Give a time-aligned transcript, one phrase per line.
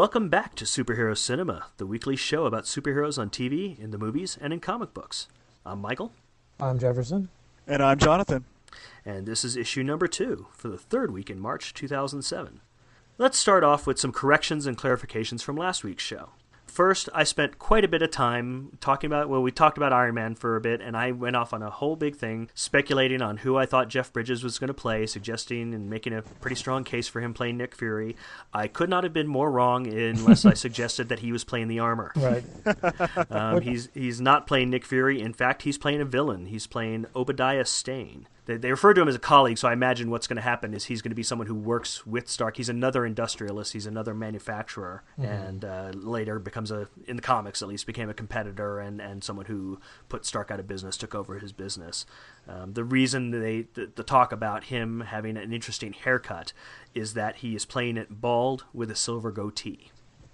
[0.00, 4.38] Welcome back to Superhero Cinema, the weekly show about superheroes on TV, in the movies,
[4.40, 5.28] and in comic books.
[5.66, 6.14] I'm Michael.
[6.58, 7.28] I'm Jefferson.
[7.66, 8.46] And I'm Jonathan.
[9.04, 12.62] And this is issue number two for the third week in March 2007.
[13.18, 16.30] Let's start off with some corrections and clarifications from last week's show.
[16.70, 20.14] First, I spent quite a bit of time talking about, well, we talked about Iron
[20.14, 23.38] Man for a bit, and I went off on a whole big thing speculating on
[23.38, 26.84] who I thought Jeff Bridges was going to play, suggesting and making a pretty strong
[26.84, 28.14] case for him playing Nick Fury.
[28.54, 31.80] I could not have been more wrong unless I suggested that he was playing the
[31.80, 32.12] armor.
[32.14, 32.44] Right.
[33.30, 35.20] Um, he's, he's not playing Nick Fury.
[35.20, 36.46] In fact, he's playing a villain.
[36.46, 40.10] He's playing Obadiah Stane they, they refer to him as a colleague, so I imagine
[40.10, 42.56] what's going to happen is he's going to be someone who works with Stark.
[42.56, 43.72] He's another industrialist.
[43.72, 45.30] He's another manufacturer, mm-hmm.
[45.30, 49.22] and uh, later becomes a in the comics at least became a competitor and, and
[49.22, 52.06] someone who put Stark out of business, took over his business.
[52.48, 56.52] Um, the reason they the, the, talk about him having an interesting haircut
[56.94, 59.92] is that he is playing it bald with a silver goatee.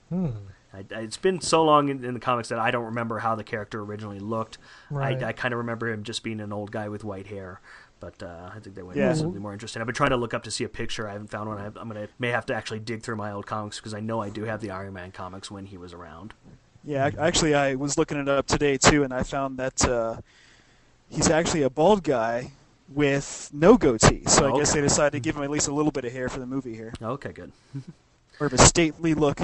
[0.08, 0.30] Hmm.
[0.76, 3.44] I, it's been so long in, in, the comics that I don't remember how the
[3.44, 4.58] character originally looked.
[4.90, 5.22] Right.
[5.22, 7.60] I, I kind of remember him just being an old guy with white hair
[8.00, 9.14] but uh, I think they went yeah.
[9.14, 9.80] something more interesting.
[9.80, 11.08] I've been trying to look up to see a picture.
[11.08, 11.58] I haven't found one.
[11.58, 14.20] I, am gonna may have to actually dig through my old comics because I know
[14.20, 16.34] I do have the Iron Man comics when he was around.
[16.84, 20.20] Yeah, actually, I was looking it up today too, and I found that uh,
[21.08, 22.52] he's actually a bald guy
[22.88, 24.22] with no goatee.
[24.26, 24.58] So I okay.
[24.58, 26.46] guess they decided to give him at least a little bit of hair for the
[26.46, 26.92] movie here.
[27.02, 27.50] Okay, good.
[28.40, 29.40] or of a stately look.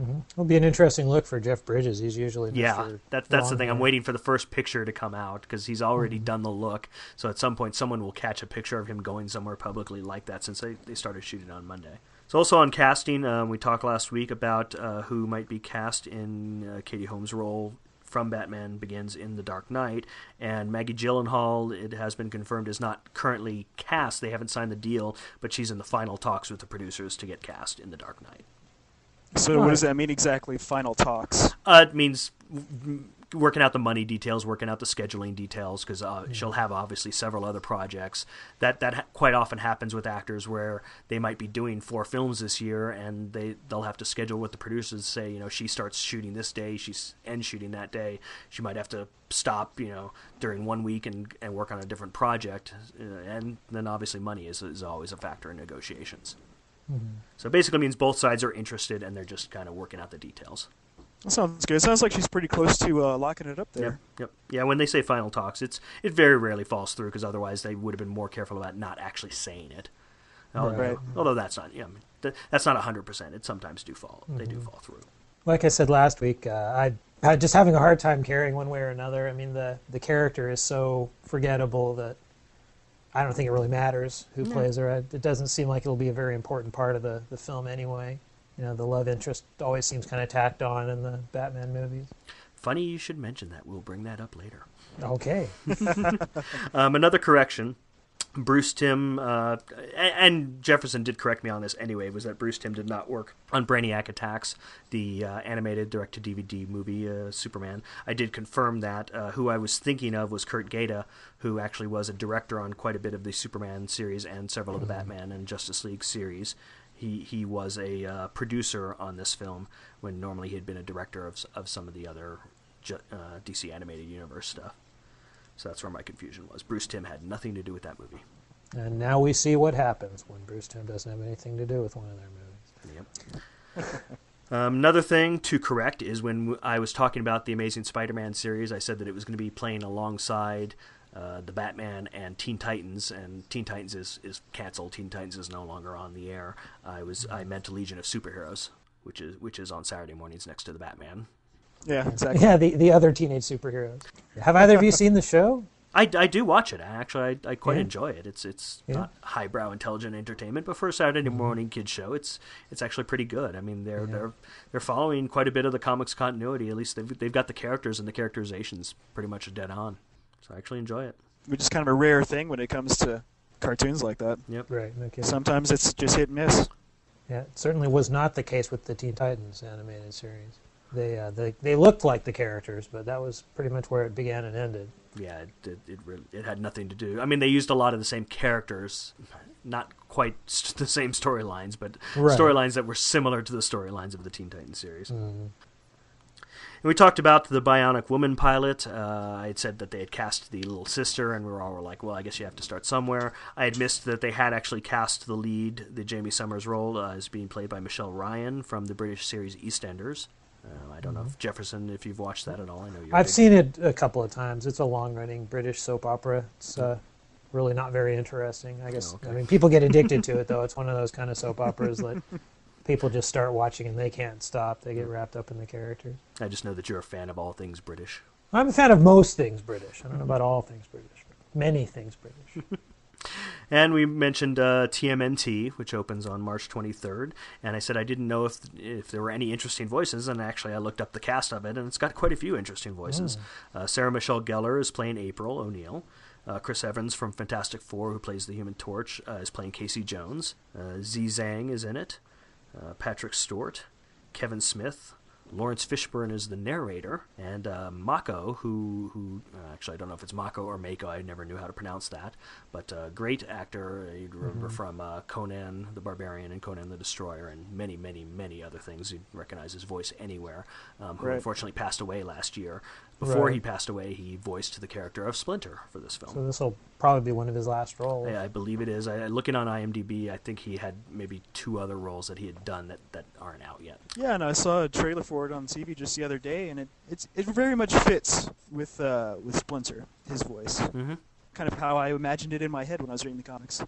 [0.00, 0.20] Mm-hmm.
[0.30, 1.98] It'll be an interesting look for Jeff Bridges.
[1.98, 2.92] He's usually yeah.
[3.10, 3.68] That, that's the thing.
[3.68, 6.24] I'm waiting for the first picture to come out because he's already mm-hmm.
[6.24, 6.88] done the look.
[7.14, 10.24] So at some point, someone will catch a picture of him going somewhere publicly like
[10.26, 11.98] that since they, they started shooting on Monday.
[12.26, 16.06] So also on casting, um, we talked last week about uh, who might be cast
[16.06, 20.06] in uh, Katie Holmes' role from Batman Begins in The Dark Knight,
[20.38, 24.20] and Maggie Gyllenhaal, it has been confirmed, is not currently cast.
[24.20, 27.26] They haven't signed the deal, but she's in the final talks with the producers to
[27.26, 28.44] get cast in The Dark Knight.
[29.36, 30.58] So what does that mean exactly?
[30.58, 31.54] Final talks.
[31.64, 32.32] Uh, it means
[33.34, 36.32] working out the money details, working out the scheduling details, because uh, mm-hmm.
[36.32, 38.26] she'll have obviously several other projects.
[38.58, 42.40] That that ha- quite often happens with actors where they might be doing four films
[42.40, 45.06] this year, and they they'll have to schedule with the producers.
[45.06, 48.20] Say, you know, she starts shooting this day, she's ends shooting that day.
[48.48, 51.86] She might have to stop, you know, during one week and, and work on a
[51.86, 56.36] different project, uh, and then obviously money is is always a factor in negotiations.
[56.90, 57.06] Mm-hmm.
[57.36, 60.10] So it basically means both sides are interested and they're just kind of working out
[60.10, 60.68] the details.
[61.24, 61.76] That sounds good.
[61.76, 64.00] It sounds like she's pretty close to uh, locking it up there.
[64.18, 64.30] Yep, yep.
[64.50, 67.74] Yeah, when they say final talks, it's it very rarely falls through because otherwise they
[67.74, 69.88] would have been more careful about not actually saying it.
[70.54, 70.98] Although, right.
[71.16, 71.86] although that's not, yeah,
[72.50, 73.34] that's not hundred percent.
[73.34, 74.24] It sometimes do fall.
[74.24, 74.38] Mm-hmm.
[74.38, 74.64] They do mm-hmm.
[74.64, 75.00] fall through.
[75.46, 76.92] Like I said last week, uh, I
[77.22, 79.28] I just having a hard time carrying one way or another.
[79.28, 82.16] I mean, the the character is so forgettable that
[83.14, 84.50] I don't think it really matters who no.
[84.50, 84.90] plays her.
[84.90, 88.18] It doesn't seem like it'll be a very important part of the, the film anyway.
[88.56, 92.06] You know, the love interest always seems kind of tacked on in the Batman movies.
[92.54, 93.66] Funny you should mention that.
[93.66, 94.66] We'll bring that up later.
[95.02, 95.48] Okay.
[96.74, 97.76] um, another correction.
[98.34, 99.56] Bruce Timm uh,
[99.94, 102.08] and Jefferson did correct me on this anyway.
[102.08, 104.54] Was that Bruce Timm did not work on Brainiac Attacks,
[104.90, 107.82] the uh, animated direct-to-DVD movie uh, Superman?
[108.06, 109.14] I did confirm that.
[109.14, 111.04] Uh, who I was thinking of was Curt Geda,
[111.38, 114.76] who actually was a director on quite a bit of the Superman series and several
[114.76, 115.10] of the mm-hmm.
[115.10, 116.54] Batman and Justice League series.
[116.94, 119.68] He he was a uh, producer on this film
[120.00, 122.38] when normally he had been a director of of some of the other
[122.90, 124.74] uh, DC animated universe stuff.
[125.56, 126.62] So that's where my confusion was.
[126.62, 128.24] Bruce Timm had nothing to do with that movie.
[128.76, 131.94] And now we see what happens when Bruce Timm doesn't have anything to do with
[131.94, 133.06] one of their movies.
[133.76, 134.02] Yep.
[134.50, 138.72] um, another thing to correct is when I was talking about the Amazing Spider-Man series,
[138.72, 140.74] I said that it was going to be playing alongside
[141.14, 144.92] uh, the Batman and Teen Titans, and Teen Titans is, is canceled.
[144.92, 146.56] Teen Titans is no longer on the air.
[146.84, 148.70] I was I meant Legion of Superheroes,
[149.02, 151.26] which is which is on Saturday mornings next to the Batman.
[151.86, 152.42] Yeah, exactly.
[152.42, 154.02] Yeah, the, the other teenage superheroes.
[154.40, 155.64] Have either of you seen the show?
[155.94, 156.80] I, I do watch it.
[156.80, 157.82] Actually, I, I quite yeah.
[157.82, 158.26] enjoy it.
[158.26, 158.94] It's it's yeah.
[158.94, 161.36] not highbrow intelligent entertainment, but for a Saturday mm-hmm.
[161.36, 162.38] morning kids show, it's
[162.70, 163.54] it's actually pretty good.
[163.54, 164.12] I mean, they're yeah.
[164.12, 164.32] they're
[164.70, 166.70] they're following quite a bit of the comics continuity.
[166.70, 169.98] At least they've they've got the characters and the characterizations pretty much dead on.
[170.40, 171.14] So I actually enjoy it.
[171.46, 173.22] Which is kind of a rare thing when it comes to
[173.60, 174.38] cartoons like that.
[174.48, 174.66] Yep.
[174.70, 174.96] Right.
[174.96, 176.68] No Sometimes it's just hit and miss.
[177.28, 180.58] Yeah, it certainly was not the case with the Teen Titans animated series.
[180.94, 184.14] They, uh, they they looked like the characters, but that was pretty much where it
[184.14, 184.90] began and ended.
[185.16, 187.20] Yeah, it it, it, really, it had nothing to do.
[187.20, 189.14] I mean, they used a lot of the same characters,
[189.64, 192.38] not quite st- the same storylines, but right.
[192.38, 195.10] storylines that were similar to the storylines of the Teen Titans series.
[195.10, 195.50] Mm.
[196.82, 198.88] And we talked about the Bionic Woman pilot.
[198.88, 201.80] Uh, I had said that they had cast the little sister, and we were all
[201.80, 203.32] like, well, I guess you have to start somewhere.
[203.56, 207.14] I had missed that they had actually cast the lead, the Jaime Sommers role, uh,
[207.14, 210.26] as being played by Michelle Ryan from the British series EastEnders.
[210.64, 212.82] Uh, I don't know if Jefferson, if you've watched that at all.
[212.82, 213.14] I know you're.
[213.14, 214.66] I've big- seen it a couple of times.
[214.66, 216.44] It's a long-running British soap opera.
[216.58, 216.98] It's uh,
[217.52, 218.80] really not very interesting.
[218.82, 219.12] I guess.
[219.12, 219.30] Oh, okay.
[219.30, 220.62] I mean, people get addicted to it though.
[220.62, 222.22] It's one of those kind of soap operas that
[222.84, 224.80] people just start watching and they can't stop.
[224.82, 226.14] They get wrapped up in the characters.
[226.40, 228.22] I just know that you're a fan of all things British.
[228.52, 230.02] I'm a fan of most things British.
[230.04, 231.24] I don't know about all things British.
[231.26, 232.68] But many things British.
[233.72, 237.32] And we mentioned uh, TMNT, which opens on March 23rd.
[237.62, 240.74] And I said I didn't know if if there were any interesting voices, and actually
[240.74, 243.38] I looked up the cast of it, and it's got quite a few interesting voices.
[243.74, 246.04] Uh, Sarah Michelle Gellar is playing April O'Neil.
[246.46, 250.02] Uh, Chris Evans from Fantastic Four, who plays the Human Torch, uh, is playing Casey
[250.04, 250.54] Jones.
[250.78, 252.18] Uh, Ziyi Zhang is in it.
[252.76, 253.84] Uh, Patrick Stewart,
[254.34, 255.14] Kevin Smith,
[255.54, 260.14] Laurence Fishburne is the narrator, and uh, Mako, who who uh, actually I don't know
[260.14, 261.08] if it's Mako or Mako.
[261.08, 262.36] I never knew how to pronounce that,
[262.72, 264.10] but uh, great actor.
[264.18, 268.62] You'd remember from uh, Conan the Barbarian and Conan the Destroyer, and many many many
[268.62, 269.12] other things.
[269.12, 270.64] You'd recognize his voice anywhere.
[270.98, 271.34] Um, who Right.
[271.36, 272.80] unfortunately passed away last year.
[273.22, 273.54] Before Right.
[273.54, 276.34] he passed away, he voiced the character of Splinter for this film.
[276.34, 278.28] So this will probably be one of his last roles.
[278.28, 279.06] Yeah, I believe it is.
[279.06, 282.64] I, looking on IMDb, I think he had maybe two other roles that he had
[282.64, 284.00] done that, that aren't out yet.
[284.16, 286.80] Yeah, and I saw a trailer for it on TV just the other day, and
[286.80, 290.80] it it's, it very much fits with uh, with Splinter, his voice.
[290.80, 291.14] Mm-hmm.
[291.54, 293.84] Kind of how I imagined it in my head when I was reading the comics.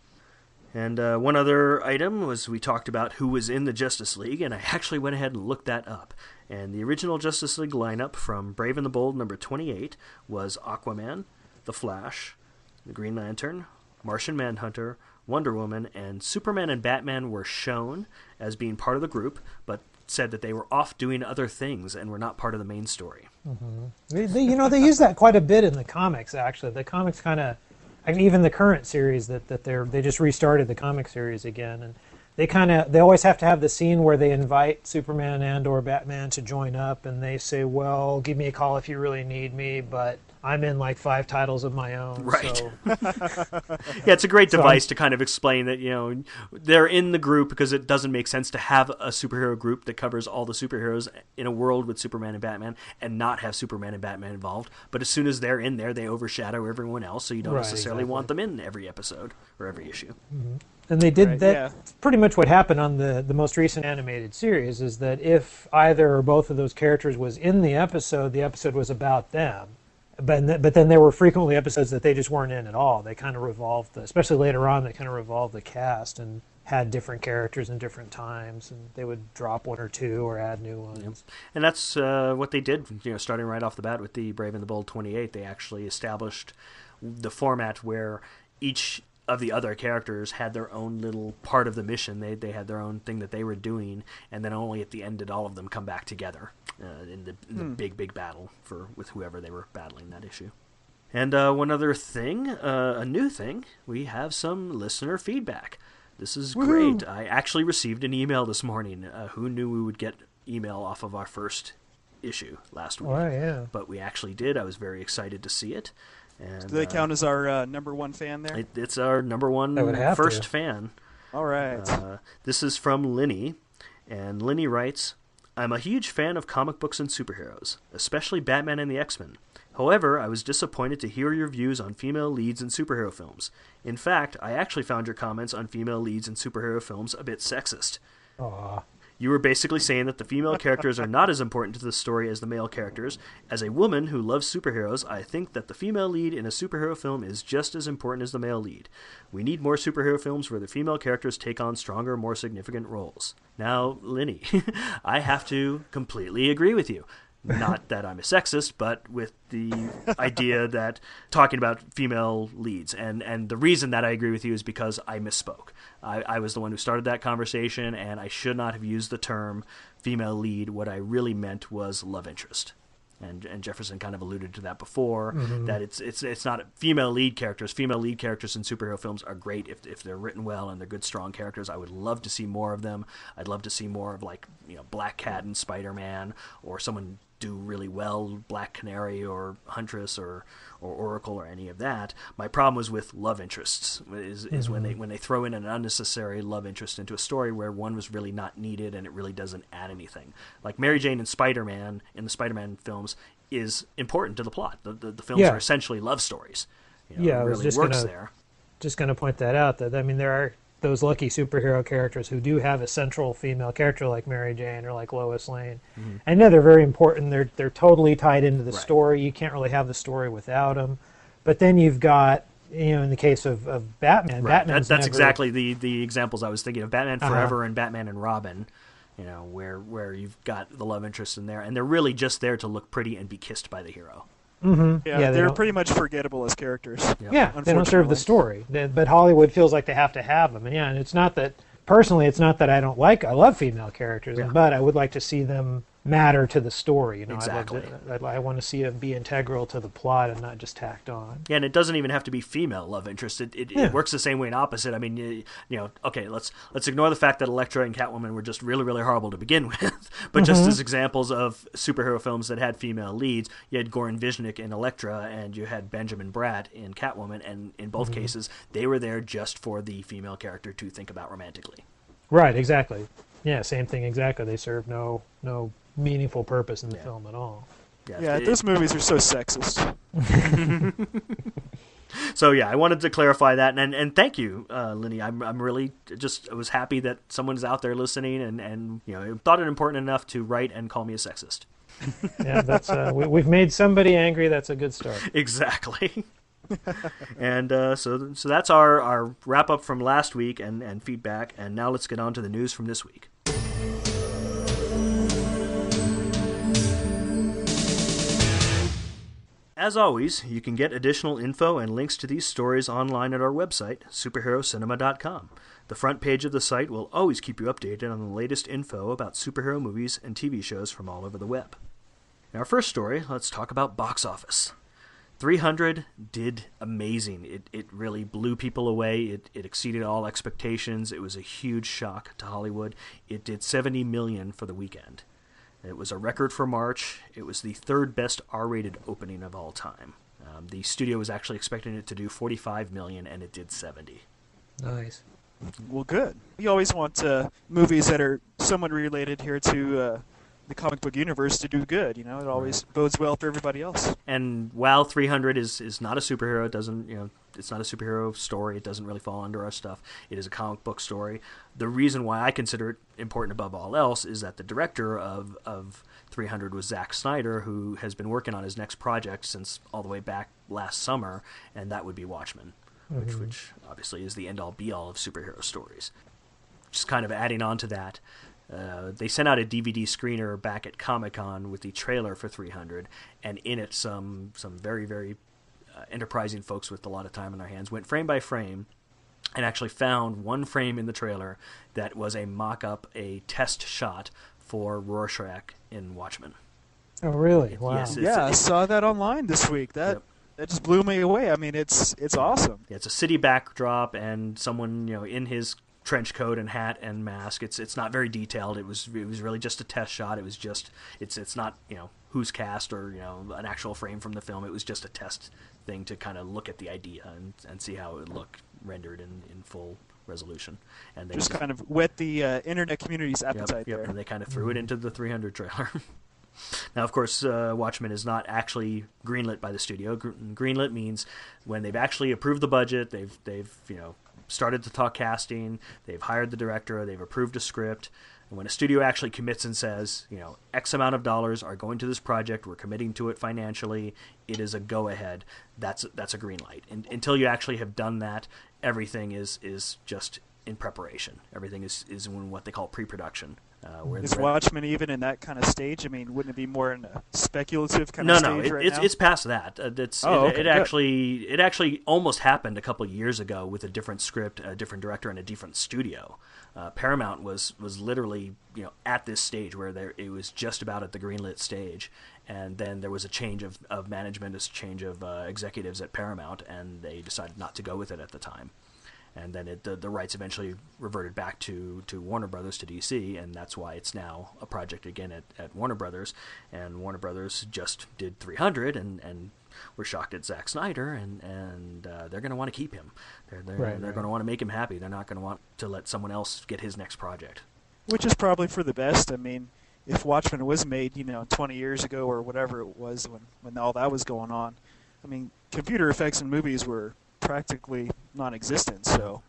[0.75, 4.43] And uh, one other item was we talked about who was in the Justice League,
[4.43, 6.13] and I actually went ahead and looked that up.
[6.51, 11.25] And the original Justice League lineup from Brave and the Bold number 28 was Aquaman,
[11.65, 12.37] The Flash,
[12.85, 13.67] The Green Lantern,
[14.03, 18.07] Martian Manhunter, Wonder Woman, and Superman and Batman were shown
[18.39, 21.95] as being part of the group, but said that they were off doing other things
[21.95, 23.29] and were not part of the main story.
[24.11, 26.35] They, they, you know, they use that quite a bit in the comics.
[26.35, 27.57] Actually, the comics kind of,
[28.07, 31.83] I even the current series that that they're they just restarted the comic series again,
[31.83, 31.95] and
[32.37, 35.67] they kind of they always have to have the scene where they invite Superman and
[35.67, 38.99] or Batman to join up, and they say, "Well, give me a call if you
[38.99, 42.57] really need me, but I'm in like five titles of my own." Right.
[42.57, 42.73] So,
[44.07, 47.13] Yeah, it's a great So device to kind of explain that you know they're in
[47.13, 50.45] the group because it doesn't make sense to have a superhero group that covers all
[50.45, 54.33] the superheroes in a world with Superman and Batman and not have Superman and Batman
[54.35, 54.71] involved.
[54.91, 57.61] But as soon as they're in there, they overshadow everyone else, so you don't Right,
[57.61, 58.13] necessarily exactly.
[58.13, 60.13] want them in every episode or every issue.
[60.35, 60.57] Mm-hmm.
[60.91, 61.53] And they did Right, that.
[61.55, 61.71] yeah.
[62.03, 66.15] Pretty much what happened on the the most recent animated series is that if either
[66.17, 69.69] or both of those characters was in the episode, the episode was about them.
[70.17, 73.03] But but then there were frequently episodes that they just weren't in at all.
[73.03, 76.41] They kind of revolved, the, especially later on, they kind of revolved the cast and
[76.65, 80.63] had different characters in different times, and they would drop one or two or add
[80.63, 81.25] new ones.
[81.55, 84.33] And that's uh, what they did, you know, starting right off the bat with the
[84.33, 85.33] Brave and the Bold 28.
[85.33, 86.55] They actually established
[87.03, 88.23] the format where
[88.61, 92.21] each of the other characters had their own little part of the mission.
[92.21, 95.03] They they had their own thing that they were doing, and then only at the
[95.03, 98.13] end did all of them come back together uh, in the, in the big big
[98.15, 100.51] battle for with whoever they were battling that issue.
[101.13, 105.79] And uh, one other thing, uh, a new thing, we have some listener feedback.
[106.19, 107.07] This is great.
[107.07, 109.05] I actually received an email this morning.
[109.05, 110.15] Uh, who knew we would get
[110.47, 111.73] email off of our first
[112.23, 113.11] issue last week?
[113.11, 113.67] Oh yeah.
[113.71, 114.57] But we actually did.
[114.57, 115.93] I was very excited to see it.
[116.41, 118.59] And Do they uh, count as our uh, number one fan there?
[118.59, 120.49] it, it's our number one They would have first to.
[120.49, 120.91] fan.
[121.33, 121.89] All right.
[121.89, 123.55] Uh, this is from Linny,
[124.09, 125.15] and Linny writes
[125.57, 129.37] I'm a huge fan of comic books and superheroes, especially Batman and the X Men.
[129.77, 133.51] However, I was disappointed to hear your views on female leads in superhero films.
[133.85, 137.41] In fact, I actually found your comments on female leads in superhero films a bit
[137.41, 137.99] sexist.
[138.39, 138.83] Aw.
[139.17, 142.29] You were basically saying that the female characters are not as important to the story
[142.29, 143.17] as the male characters.
[143.49, 146.97] As a woman who loves superheroes, I think that the female lead in a superhero
[146.97, 148.89] film is just as important as the male lead.
[149.31, 153.37] We need more superhero films where the female characters take on stronger, more significant roles.
[153.57, 154.43] Now, Linny,
[155.05, 157.05] I have to completely agree with you.
[157.45, 160.99] Not that I'm a sexist, but with the idea that
[161.31, 162.95] talking about female leads.
[162.95, 165.69] And, and the reason that I agree with you is because I misspoke.
[166.03, 169.11] I, I was the one who started that conversation, and I should not have used
[169.11, 169.63] the term
[169.99, 170.71] female lead.
[170.71, 172.73] What I really meant was love interest.
[173.21, 175.67] And, and Jefferson kind of alluded to that before mm-hmm.
[175.67, 177.73] that it's it's it's not female lead characters.
[177.73, 180.87] Female lead characters in superhero films are great if, if they're written well and they're
[180.87, 181.71] good strong characters.
[181.71, 183.07] I would love to see more of them.
[183.37, 186.79] I'd love to see more of like you know Black Cat and Spider Man or
[186.79, 190.45] someone do really well, Black Canary or Huntress or
[190.81, 192.15] or Oracle or any of that.
[192.37, 194.03] My problem was with love interests.
[194.13, 195.01] Is, is when they mm-hmm.
[195.01, 198.33] when they throw in an unnecessary love interest into a story where one was really
[198.33, 200.33] not needed and it really doesn't add anything.
[200.63, 203.15] Like Mary Jane and Spider Man in the Spider Man films
[203.51, 204.79] is important to the plot.
[204.83, 205.51] The the, the films Yeah.
[205.51, 206.67] are essentially love stories.
[207.11, 208.31] You know, Yeah, it was really just works gonna- there.
[208.81, 212.29] just going to point that out that I mean there are those lucky superhero characters
[212.29, 215.81] who do have a central female character like Mary Jane or like Lois Lane.
[216.27, 217.31] And yeah, they're very important.
[217.31, 218.81] They're they're totally tied into the Right.
[218.81, 219.21] story.
[219.23, 220.99] You can't really have the story without them.
[221.43, 224.67] But then you've got you know in the case of, of Batman, Right.
[224.67, 226.91] That, that's never- exactly the, the examples I was thinking of.
[226.91, 227.31] Batman Uh-huh.
[227.33, 228.67] Forever and Batman and Robin.
[229.19, 232.41] You know, where where you've got the love interest in there, and they're really just
[232.41, 234.25] there to look pretty and be kissed by the hero.
[234.65, 235.03] Mhm.
[235.05, 237.15] Yeah, Yeah, they they're don't- pretty much forgettable as characters.
[237.31, 238.65] Yeah, they don't serve the story.
[238.71, 240.67] They- But Hollywood feels like they have to have them.
[240.67, 241.53] And yeah, and it's not that
[241.87, 243.25] personally, it's not that I don't like.
[243.25, 244.49] I love female characters, Yeah.
[244.53, 247.21] but I would like to see them matter to the story.
[247.21, 247.81] You know, Exactly.
[247.81, 250.59] I'd to, I'd, I want to see them be integral to the plot and not
[250.59, 251.41] just tacked on.
[251.49, 253.41] Yeah, and it doesn't even have to be female love interest.
[253.41, 253.87] It, it, Yeah.
[253.87, 254.93] it works the same way in opposite.
[254.95, 258.35] I mean, you, you know, okay, let's let's ignore the fact that Elektra and Catwoman
[258.35, 259.81] were just really really horrible to begin with,
[260.33, 260.45] but Mm-hmm.
[260.45, 264.73] just as examples of superhero films that had female leads, you had Goran Visnjic in
[264.73, 268.21] Elektra, and you had Benjamin Bratt in Catwoman, and in both Mm-hmm.
[268.21, 271.85] cases, they were there just for the female character to think about romantically.
[272.31, 273.07] Right, exactly.
[273.43, 274.45] Yeah, same thing exactly.
[274.45, 277.03] They serve no no meaningful purpose in the Yeah.
[277.05, 277.67] film at all.
[278.09, 279.95] Yeah, it- those movies are so sexist.
[282.37, 285.21] So yeah, I wanted to clarify that, and and thank you, uh, Lenny.
[285.21, 289.15] I'm I'm really just I was happy that someone's out there listening, and and you
[289.15, 291.63] know thought it important enough to write and call me a sexist.
[292.45, 294.47] Yeah, that's uh, we, we've made somebody angry.
[294.47, 295.21] That's a good start.
[295.35, 296.25] Exactly.
[297.39, 301.53] and uh, so so that's our our wrap up from last week and and feedback,
[301.59, 303.29] and now let's get on to the news from this week.
[309.77, 313.51] As always, you can get additional info and links to these stories online at our
[313.51, 315.51] website, superherocinema.com.
[315.89, 319.11] The front page of the site will always keep you updated on the latest info
[319.11, 321.77] about superhero movies and TV shows from all over the web.
[322.53, 324.73] In our first story, let's talk about box office.
[325.41, 327.45] 300 did amazing.
[327.45, 329.25] It, it really blew people away.
[329.25, 331.11] It, it exceeded all expectations.
[331.11, 332.95] It was a huge shock to Hollywood.
[333.29, 335.25] It did 70 million for the weekend.
[335.87, 337.21] It was a record for March.
[337.35, 340.15] It was the third best R-rated opening of all time.
[340.47, 344.23] Um, the studio was actually expecting it to do 45 million, and it did 70.
[344.83, 345.23] Nice.
[345.89, 346.37] Well, good.
[346.59, 350.19] We always want uh, movies that are somewhat related here to uh,
[350.69, 352.17] the comic book universe to do good.
[352.17, 354.15] You know, it always bodes well for everybody else.
[354.27, 357.85] And while 300 is is not a superhero, it doesn't you know it's not a
[357.85, 358.77] superhero story.
[358.77, 360.03] It doesn't really fall under our stuff.
[360.31, 361.41] It is a comic book story.
[361.77, 365.57] The reason why I consider it important above all else is that the director of
[365.67, 370.03] of 300 was Zack Snyder, who has been working on his next project since all
[370.03, 371.43] the way back last summer,
[371.75, 372.73] and that would be Watchmen,
[373.09, 373.41] which mm-hmm.
[373.41, 376.11] which obviously is the end all be all of superhero stories.
[376.91, 378.21] Just kind of adding on to that,
[378.75, 382.49] uh, they sent out a DVD screener back at Comic Con with the trailer for
[382.49, 383.09] 300,
[383.43, 385.37] and in it, some some very very
[385.97, 388.87] uh, enterprising folks with a lot of time on their hands went frame by frame
[389.55, 391.57] and actually found one frame in the trailer
[391.95, 396.55] that was a mock-up, a test shot for Rorschach in Watchmen.
[397.23, 397.77] Oh, really?
[397.79, 397.95] Wow.
[397.99, 399.93] Yes, yeah, I saw that online this week.
[399.93, 400.23] That Yep.
[400.57, 401.51] that just blew me away.
[401.51, 402.81] I mean, it's it's awesome.
[402.89, 406.99] Yeah, it's a city backdrop and someone you know in his trench coat and hat
[407.03, 407.63] and mask.
[407.63, 408.77] It's it's not very detailed.
[408.79, 410.39] It was it was really just a test shot.
[410.39, 413.95] It was just it's it's not you know who's cast or you know an actual
[413.95, 414.65] frame from the film.
[414.65, 415.51] It was just a test
[415.87, 418.59] thing to kind of look at the idea and, and see how it would look
[418.85, 419.97] rendered in, in full
[420.27, 420.79] resolution.
[421.17, 424.03] And they Just kind of whet the uh, internet community's Yep, appetite yep, there.
[424.09, 425.91] and they kind of threw it into the 300 trailer.
[426.97, 430.17] now, of course, uh, Watchmen is not actually greenlit by the studio.
[430.17, 431.27] Gr- greenlit means
[431.67, 434.15] when they've actually approved the budget, they've they've you know
[434.55, 438.09] started to talk casting, they've hired the director, they've approved a script.
[438.51, 441.77] And when a studio actually commits and says, you know, X amount of dollars are
[441.77, 444.15] going to this project, we're committing to it financially,
[444.47, 445.45] it is a go ahead.
[445.79, 446.85] That's that's a green light.
[446.91, 448.47] And, until you actually have done that,
[448.83, 451.41] everything is is just in preparation.
[451.55, 453.59] Everything is is in what they call pre-production.
[453.85, 456.07] Uh, where Is Watchmen even in that kind of stage?
[456.07, 458.75] I mean, wouldn't it be more in a speculative kind no, of no, stage it,
[458.75, 459.03] right it's now?
[459.03, 459.79] it's past that.
[459.79, 463.67] Uh, it's Oh, it, okay, it actually it actually almost happened a couple years ago
[463.67, 466.39] with a different script, a different director, and a different studio.
[466.75, 470.81] Uh, Paramount was was literally you know at this stage where there it was just
[470.81, 472.11] about at the greenlit stage,
[472.49, 476.15] and then there was a change of, of management, a change of uh, executives at
[476.15, 478.71] Paramount, and they decided not to go with it at the time.
[479.37, 483.43] And then it, the, the rights eventually reverted back to, to Warner Brothers to DC,
[483.43, 486.35] and that's why it's now a project again at, at Warner Brothers.
[486.73, 489.51] And Warner Brothers just did 300, and, and
[489.97, 493.11] we're shocked at Zack Snyder, and and uh, they're going to want to keep him.
[493.51, 494.15] They're they're, Right, they're right.
[494.15, 494.99] going to want to make him happy.
[494.99, 497.63] They're not going to want to let someone else get his next project.
[498.07, 499.33] Which is probably for the best.
[499.33, 499.69] I mean,
[500.07, 503.79] if Watchmen was made, you know, 20 years ago or whatever it was when, when
[503.79, 504.77] all that was going on,
[505.25, 507.15] I mean, computer effects in movies were
[507.45, 509.07] practically non-existent.
[509.07, 509.43] So,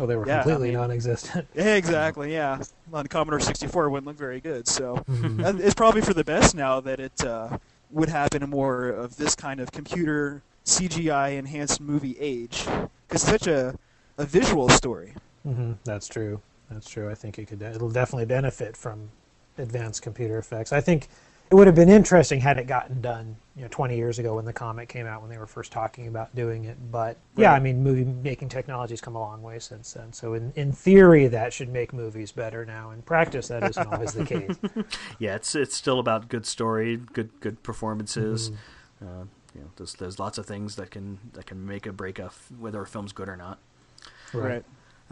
[0.00, 1.48] Oh, they were Yeah, I completely mean- non-existent.
[1.54, 2.62] exactly, yeah.
[2.94, 4.66] On Commodore 64, it wouldn't look very good.
[4.66, 5.44] So, Mhm.
[5.44, 7.58] Uh, it's probably for the best now that it uh,
[7.90, 12.64] would happen in a more of this kind of computer CGI enhanced movie age
[13.06, 13.74] because it's such a
[14.18, 15.14] a visual story.
[15.42, 16.40] hmm That's true.
[16.70, 17.10] That's true.
[17.10, 17.60] I think it could.
[17.60, 19.10] It'll definitely benefit from
[19.58, 20.72] advanced computer effects.
[20.72, 21.08] I think
[21.52, 24.46] it would have been interesting had it gotten done, you know, 20 years ago when
[24.46, 26.78] the comic came out when they were first talking about doing it.
[26.90, 27.56] But yeah, Right.
[27.56, 30.14] I mean, movie making technology's come a long way since then.
[30.14, 32.92] So in in theory, that should make movies better now.
[32.92, 34.56] In practice, that isn't always the case.
[35.18, 38.48] Yeah, it's it's still about good story, good good performances.
[38.48, 39.06] Mm-hmm.
[39.06, 42.18] Uh, you know, there's there's lots of things that can that can make a break
[42.18, 43.58] a f- whether a film's good or not.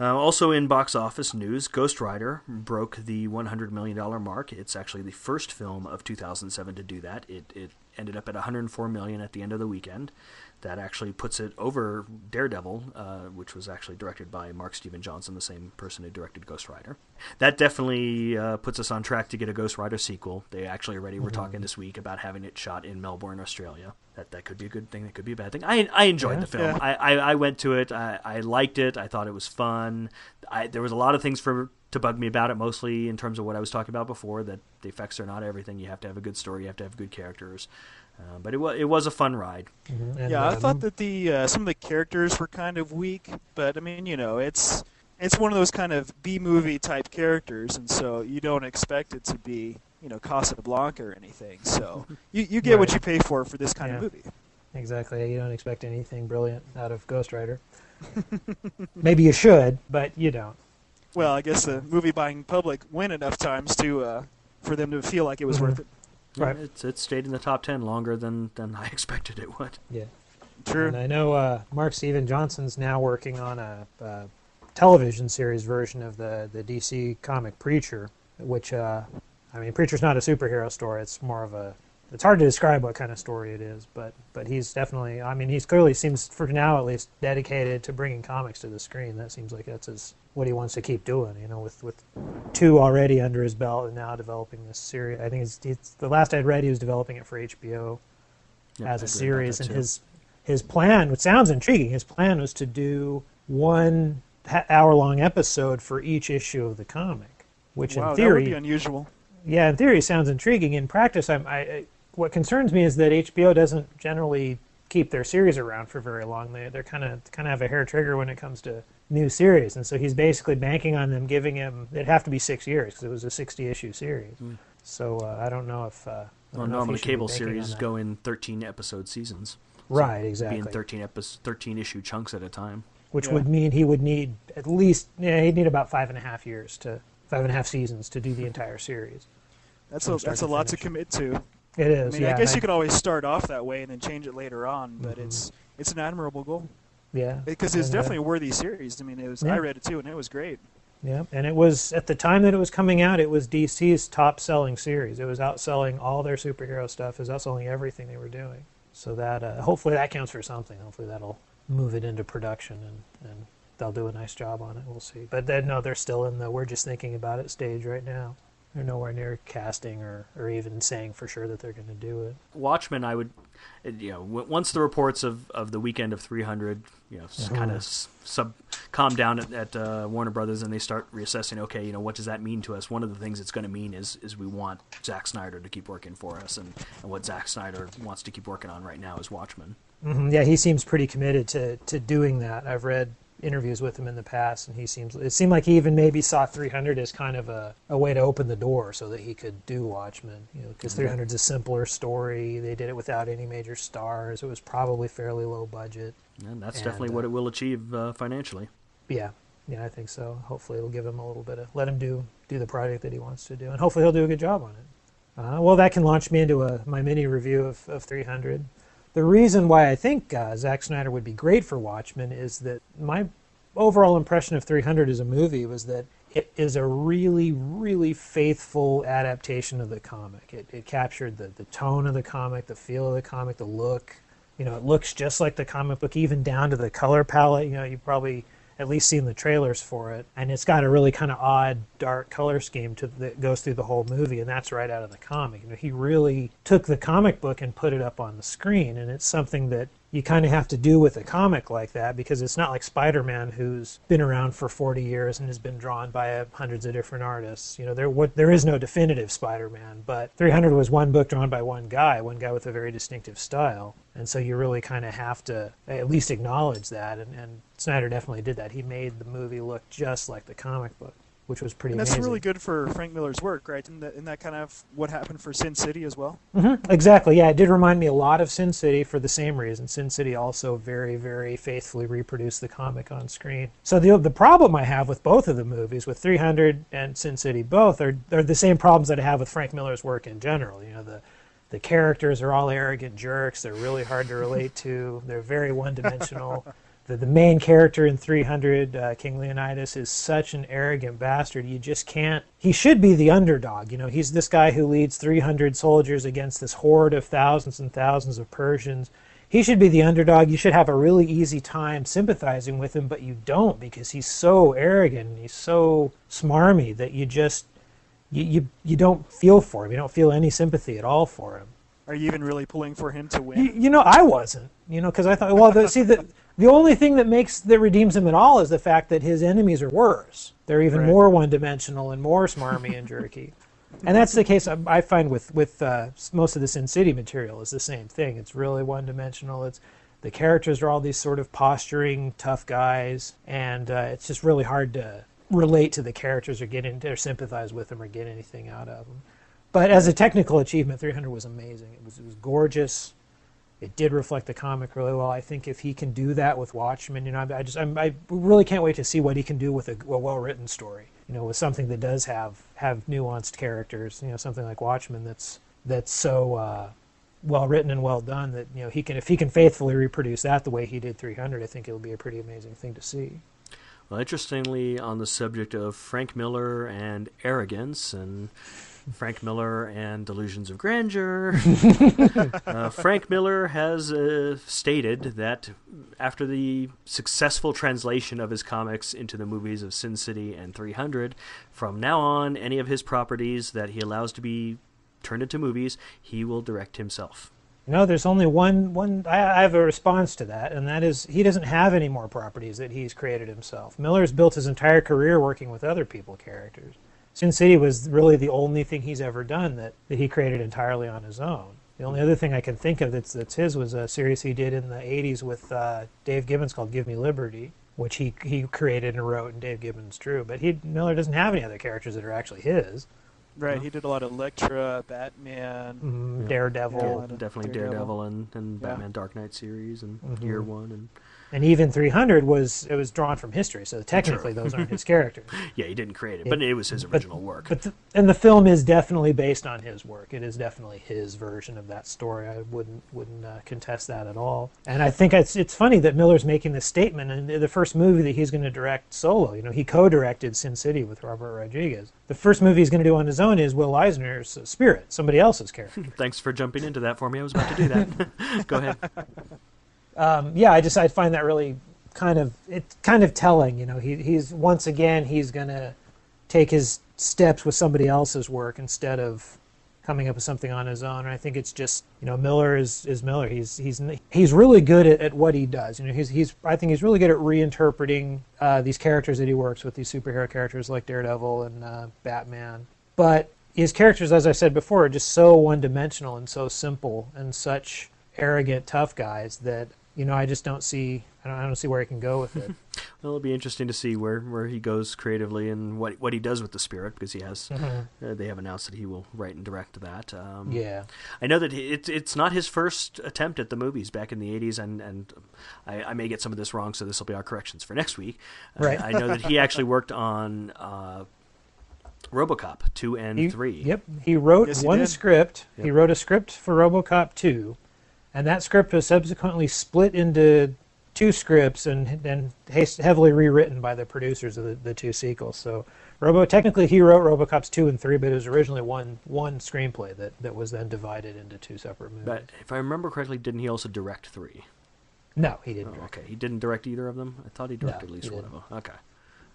[0.01, 4.51] Uh, also in box office news, Ghost Rider broke the $100 million mark.
[4.51, 7.23] It's actually the first film of 2007 to do that.
[7.29, 10.11] It, it ended up at 104 million at the end of the weekend.
[10.61, 15.33] That actually puts it over Daredevil, uh, which was actually directed by Mark Steven Johnson,
[15.33, 16.97] the same person who directed Ghost Rider.
[17.39, 20.45] That definitely uh, puts us on track to get a Ghost Rider sequel.
[20.51, 23.93] They actually already were talking this week about having it shot in Melbourne, Australia.
[24.15, 25.03] That that could be a good thing.
[25.05, 25.63] That could be a bad thing.
[25.63, 26.39] I I enjoyed Yeah.
[26.41, 26.63] the film.
[26.63, 26.77] Yeah.
[26.79, 27.91] I, I, I went to it.
[27.91, 28.97] I, I liked it.
[28.97, 30.09] I thought it was fun.
[30.49, 33.17] I, there was a lot of things for to bug me about it, mostly in
[33.17, 34.43] terms of what I was talking about before.
[34.43, 35.79] That the effects are not everything.
[35.79, 36.63] You have to have a good story.
[36.63, 37.67] You have to have good characters.
[38.19, 39.67] Uh, but it was it was a fun ride.
[39.89, 40.17] Mhm.
[40.17, 42.91] And, yeah, I um, thought that the uh, some of the characters were kind of
[42.91, 44.83] weak, but I mean, you know, it's
[45.19, 49.13] it's one of those kind of B movie type characters, and so you don't expect
[49.13, 51.59] it to be, you know, Casablanca or anything.
[51.63, 54.23] So you you get what you pay for for this kind of movie.
[54.73, 55.31] Exactly.
[55.31, 57.59] You don't expect anything brilliant out of Ghost Rider.
[58.95, 60.55] Maybe you should, but you don't.
[61.13, 64.23] Well, I guess the movie buying public went enough times to uh,
[64.61, 65.61] for them to feel like it was Mhm.
[65.61, 65.87] worth it.
[66.37, 66.55] Right.
[66.55, 69.77] It's it stayed in the top ten longer than than I expected it would.
[69.89, 70.05] Yeah.
[70.65, 70.87] True.
[70.87, 74.23] And I know uh, Mark Steven Johnson's now working on a, uh
[74.73, 79.01] television series version of the, the DC comic Preacher, which, uh,
[79.53, 81.01] I mean, Preacher's not a superhero story.
[81.01, 81.73] It's more of a.
[82.13, 85.21] It's hard to describe what kind of story it is, but but he's definitely.
[85.21, 88.79] I mean, he's clearly seems for now at least dedicated to bringing comics to the
[88.79, 89.15] screen.
[89.17, 91.37] That seems like that's his what he wants to keep doing.
[91.41, 92.03] You know, with with
[92.53, 95.21] two already under his belt and now developing this series.
[95.21, 97.99] I think it's, it's the last I'd read he was developing it for HBO
[98.77, 100.01] Yeah, as a series, and his
[100.43, 104.21] his plan, which sounds intriguing, his plan was to do one
[104.69, 108.43] hour long episode for each issue of the comic, which wow, in that would theory,
[108.43, 109.07] be unusual.
[109.45, 110.73] yeah, in theory sounds intriguing.
[110.73, 114.57] In practice, I'm, I, I what concerns me is that HBO doesn't generally
[114.89, 116.51] keep their series around for very long.
[116.53, 119.29] They they're kind of kind of have a hair trigger when it comes to new
[119.29, 121.87] series, and so he's basically banking on them giving him.
[121.91, 124.37] It'd have to be six years because it was a sixty issue series.
[124.37, 124.53] Hmm.
[124.83, 126.07] So uh, I don't know if.
[126.07, 129.07] Uh, Well, don't know if normally he should be cable series go in 13 episode
[129.07, 129.57] seasons.
[129.77, 130.61] So right it'd exactly.
[130.61, 132.83] Being 13 episodes, 13 issue chunks at a time.
[133.11, 133.33] which Yeah.
[133.33, 136.45] would mean he would need at least yeah he'd need about five and a half
[136.45, 139.27] years to five and a half seasons to do the entire series.
[139.89, 141.41] That's a that's a lot to commit to.
[141.77, 143.91] It I mean, yeah, I guess and you could always start off that way and
[143.91, 145.25] then change it later on, but Mhm.
[145.25, 146.67] it's it's an admirable goal
[147.13, 149.01] yeah because it's uh, definitely a worthy series.
[149.01, 149.53] I mean, it was Yeah.
[149.55, 150.59] I read it too and it was great.
[151.03, 154.07] yeah, and it was at the time that it was coming out, it was DC's
[154.07, 155.19] top selling series.
[155.19, 157.15] It was outselling all their superhero stuff.
[157.15, 158.65] It was outselling everything they were doing.
[158.93, 160.77] So that uh, hopefully that counts for something.
[160.79, 163.45] Hopefully that'll move it into production and and
[163.77, 164.83] they'll do a nice job on it.
[164.85, 165.25] We'll see.
[165.29, 168.35] But then no, they're still in the we're just thinking about it stage right now.
[168.73, 172.23] They're nowhere near casting or, or even saying for sure that they're going to do
[172.23, 172.35] it.
[172.53, 173.31] Watchmen, I would,
[173.83, 177.55] you know, once the reports of, of the weekend of 300, you know, Mhm.
[177.55, 178.53] kind of sub
[178.93, 181.57] calm down at, at uh, Warner Brothers and they start reassessing.
[181.59, 182.89] Okay, you know, what does that mean to us?
[182.89, 185.67] One of the things it's going to mean is is we want Zack Snyder to
[185.69, 188.99] keep working for us, and, and what Zack Snyder wants to keep working on right
[188.99, 189.75] now is Watchmen.
[190.01, 192.65] hmm Yeah, he seems pretty committed to, to doing that.
[192.65, 195.77] I've read interviews with him in the past, and he seems it seemed like he
[195.77, 199.09] even maybe saw 300 as kind of a, a way to open the door so
[199.09, 200.47] that he could do Watchmen.
[200.53, 202.59] You know, because 300 is a simpler story.
[202.59, 204.43] They did it without any major stars.
[204.43, 206.13] It was probably fairly low budget.
[206.45, 208.69] And that's And, definitely uh, what it will achieve uh, financially.
[209.07, 209.31] Yeah,
[209.67, 210.41] yeah, I think so.
[210.45, 213.13] Hopefully, it'll give him a little bit of let him do do the project that
[213.13, 214.85] he wants to do, and hopefully, he'll do a good job on it.
[215.37, 218.65] Uh, well, that can launch me into a my mini review of, of 300.
[219.13, 222.81] The reason why I think uh, Zack Snyder would be great for Watchmen is that
[222.99, 223.27] my
[223.75, 229.05] overall impression of 300 as a movie was that it is a really, really faithful
[229.05, 230.53] adaptation of the comic.
[230.53, 233.65] It, it captured the, the tone of the comic, the feel of the comic, the
[233.65, 234.15] look.
[234.57, 237.65] You know, it looks just like the comic book, even down to the color palette.
[237.67, 238.45] You know, you probably
[238.81, 241.77] at least seen the trailers for it, and it's got a really kind of odd,
[241.99, 245.11] dark color scheme to that goes through the whole movie, and that's right out of
[245.11, 245.61] the comic.
[245.61, 248.97] You know, he really took the comic book and put it up on the screen,
[248.97, 252.17] and it's something that you kind of have to do with a comic like that
[252.17, 256.11] because it's not like Spider-Man who's been around for 40 years and has been drawn
[256.11, 257.79] by uh, hundreds of different artists.
[257.79, 261.49] You know, there what there is no definitive Spider-Man, but 300 was one book drawn
[261.49, 265.05] by one guy, one guy with a very distinctive style, and so you really kind
[265.05, 267.17] of have to at least acknowledge that.
[267.17, 268.73] And, and Snyder definitely did that.
[268.73, 271.13] He made the movie look just like the comic book
[271.51, 271.91] which was pretty.
[271.91, 272.23] And that's amazing.
[272.23, 273.85] really good for Frank Miller's work, right?
[273.89, 276.39] And that, and that kind of what happened for Sin City as well.
[276.55, 276.89] Mm-hmm.
[276.89, 277.37] Exactly.
[277.37, 279.85] Yeah, it did remind me a lot of Sin City for the same reason.
[279.85, 283.69] Sin City also very, very faithfully reproduced the comic on screen.
[283.83, 287.35] So the the problem I have with both of the movies, with 300 and Sin
[287.35, 290.39] City, both are are the same problems that I have with Frank Miller's work in
[290.39, 290.81] general.
[290.81, 291.21] You know the
[291.69, 293.61] the characters are all arrogant jerks.
[293.61, 295.21] They're really hard to relate to.
[295.25, 296.65] They're very one dimensional.
[297.11, 301.65] the, the main character in 300, uh, King Leonidas, is such an arrogant bastard.
[301.65, 302.45] You just can't.
[302.57, 303.91] He should be the underdog.
[303.91, 307.91] You know, he's this guy who leads 300 soldiers against this horde of thousands and
[307.91, 309.11] thousands of Persians.
[309.49, 310.49] He should be the underdog.
[310.49, 314.27] You should have a really easy time sympathizing with him, but you don't because he's
[314.27, 317.65] so arrogant and he's so smarmy that you just
[318.31, 319.91] you, you you don't feel for him.
[319.91, 321.67] You don't feel any sympathy at all for him.
[322.07, 323.59] Are you even really pulling for him to win?
[323.59, 324.69] You, you know, I wasn't.
[324.91, 326.25] You know, because I thought, well, the, see, the
[326.57, 329.41] the only thing that makes that redeems him at all is the fact that his
[329.41, 330.51] enemies are worse.
[330.65, 331.07] They're even Right.
[331.07, 333.53] more one-dimensional and more smarmy and jerky.
[334.05, 337.13] And that's the case I, I find with with uh, most of the Sin City
[337.13, 338.37] material is the same thing.
[338.37, 339.63] It's really one-dimensional.
[339.65, 339.79] It's
[340.21, 344.63] the characters are all these sort of posturing tough guys, and uh, it's just really
[344.63, 348.27] hard to relate to the characters or get into or sympathize with them or get
[348.27, 349.21] anything out of them.
[349.71, 351.93] But as a technical achievement, 300 was amazing.
[351.93, 353.13] It was it was gorgeous.
[353.81, 355.31] It did reflect the comic really well.
[355.31, 357.97] I think if he can do that with Watchmen, you know, I, I just I'm,
[357.97, 361.07] I really can't wait to see what he can do with a, a well-written story.
[361.27, 364.21] You know, with something that does have have nuanced characters.
[364.21, 366.89] You know, something like Watchmen that's that's so uh,
[367.41, 370.43] well written and well done that you know he can if he can faithfully reproduce
[370.43, 373.01] that the way he did 300, I think it'll be a pretty amazing thing to
[373.01, 373.39] see.
[374.09, 378.49] Well, interestingly, on the subject of Frank Miller and arrogance and
[379.13, 381.53] Frank Miller and delusions of grandeur,
[382.65, 385.71] uh, Frank Miller has uh, stated that
[386.19, 391.35] after the successful translation of his comics into the movies of Sin City and 300,
[391.71, 394.77] from now on, any of his properties that he allows to be
[395.23, 397.51] turned into movies, he will direct himself.
[397.87, 398.93] No, there's only one.
[398.93, 399.25] One.
[399.27, 402.27] I, I have a response to that, and that is he doesn't have any more
[402.27, 403.97] properties that he's created himself.
[403.97, 406.93] Miller's built his entire career working with other people characters.
[407.33, 411.07] Sin City was really the only thing he's ever done that, that he created entirely
[411.07, 411.75] on his own.
[411.97, 414.53] The only other thing I can think of that's that's his was a series he
[414.53, 418.63] did in the '80s with uh, Dave Gibbons called "Give Me Liberty," which he he
[418.63, 420.43] created and wrote, and Dave Gibbons drew.
[420.43, 423.05] But he Miller doesn't have any other characters that are actually his.
[423.57, 423.81] Right.
[423.81, 425.99] He did a lot of Elektra, Batman.
[426.03, 426.47] Mm, Yeah.
[426.47, 427.27] Daredevil.
[427.29, 427.35] Yeah.
[427.37, 427.91] Definitely Daredevil.
[427.91, 428.87] Daredevil and, and Yeah.
[428.87, 430.41] Batman Dark Knight series and Mhm.
[430.43, 431.09] Year One and
[431.53, 435.49] And even 300 was it was drawn from history, so technically those aren't his characters.
[435.75, 436.49] yeah, he didn't create it, Yeah.
[436.51, 437.67] but it was his But- original work.
[437.69, 440.33] But the, and the film is definitely based on his work.
[440.33, 442.47] It is definitely his version of that story.
[442.47, 444.71] I wouldn't wouldn't uh, contest that at all.
[444.87, 448.21] And I think it's it's funny that Miller's making this statement and the first movie
[448.23, 449.53] that he's going to direct solo.
[449.53, 452.11] You know, he co-directed Sin City with Robert Rodriguez.
[452.27, 455.39] The first movie he's going to do on his own is Will Eisner's Spirit, somebody
[455.39, 456.03] else's character.
[456.17, 457.39] Thanks for jumping into that for me.
[457.39, 458.67] I was about to do that.
[458.67, 458.97] Go ahead.
[460.17, 461.77] Um, yeah, I just I find that really
[462.13, 463.77] kind of it's kind of telling.
[463.77, 465.93] You know, he he's once again he's to
[466.47, 469.57] take his steps with somebody else's work instead of
[470.03, 471.19] coming up with something on his own.
[471.19, 473.47] And I think it's just you know Miller is is Miller.
[473.47, 475.99] He's he's he's really good at, at what he does.
[475.99, 479.47] You know, he's he's I think he's really good at reinterpreting uh, these characters that
[479.47, 482.87] he works with, these superhero characters like Daredevil and uh, Batman.
[483.15, 487.55] But his characters, as I said before, are just so one-dimensional and so simple and
[487.55, 491.75] such arrogant, tough guys that you know I just don't see I don't, I don't
[491.75, 492.71] see where he can go with it.
[493.23, 496.39] Well, it'll be interesting to see where, where he goes creatively and what what he
[496.39, 497.69] does with the spirit because he has.
[497.69, 498.07] Mhm.
[498.19, 500.33] Uh, they have announced that he will write and direct that.
[500.33, 501.03] Um, Yeah.
[501.39, 504.39] I know that he- it's it's not his first attempt at the movies back in
[504.39, 505.31] the '80s, and and
[505.85, 507.93] I, I may get some of this wrong, so this will be our corrections for
[507.93, 508.39] next week.
[508.79, 508.99] Uh, Right.
[508.99, 511.25] I know that he actually worked on uh,
[512.31, 513.83] RoboCop two and He- three.
[513.83, 514.01] Yep.
[514.23, 515.09] He wrote Yes, he one did.
[515.09, 515.67] script.
[515.79, 517.77] He wrote a script for RoboCop 2,
[518.33, 520.75] and that script was subsequently split into
[521.13, 525.57] two scripts and then heavily rewritten by the producers of the, the two sequels.
[525.57, 525.85] So
[526.21, 530.15] Robo technically he wrote RoboCop's two and three, but it was originally one one screenplay
[530.15, 532.25] that, that was then divided into two separate movies.
[532.25, 534.63] But if I remember correctly, didn't he also direct three?
[535.35, 535.93] No, he didn't.
[535.93, 537.35] Oh, direct okay, he didn't direct either of them.
[537.45, 538.63] I thought he directed No, at least one of them.
[538.71, 538.93] Okay,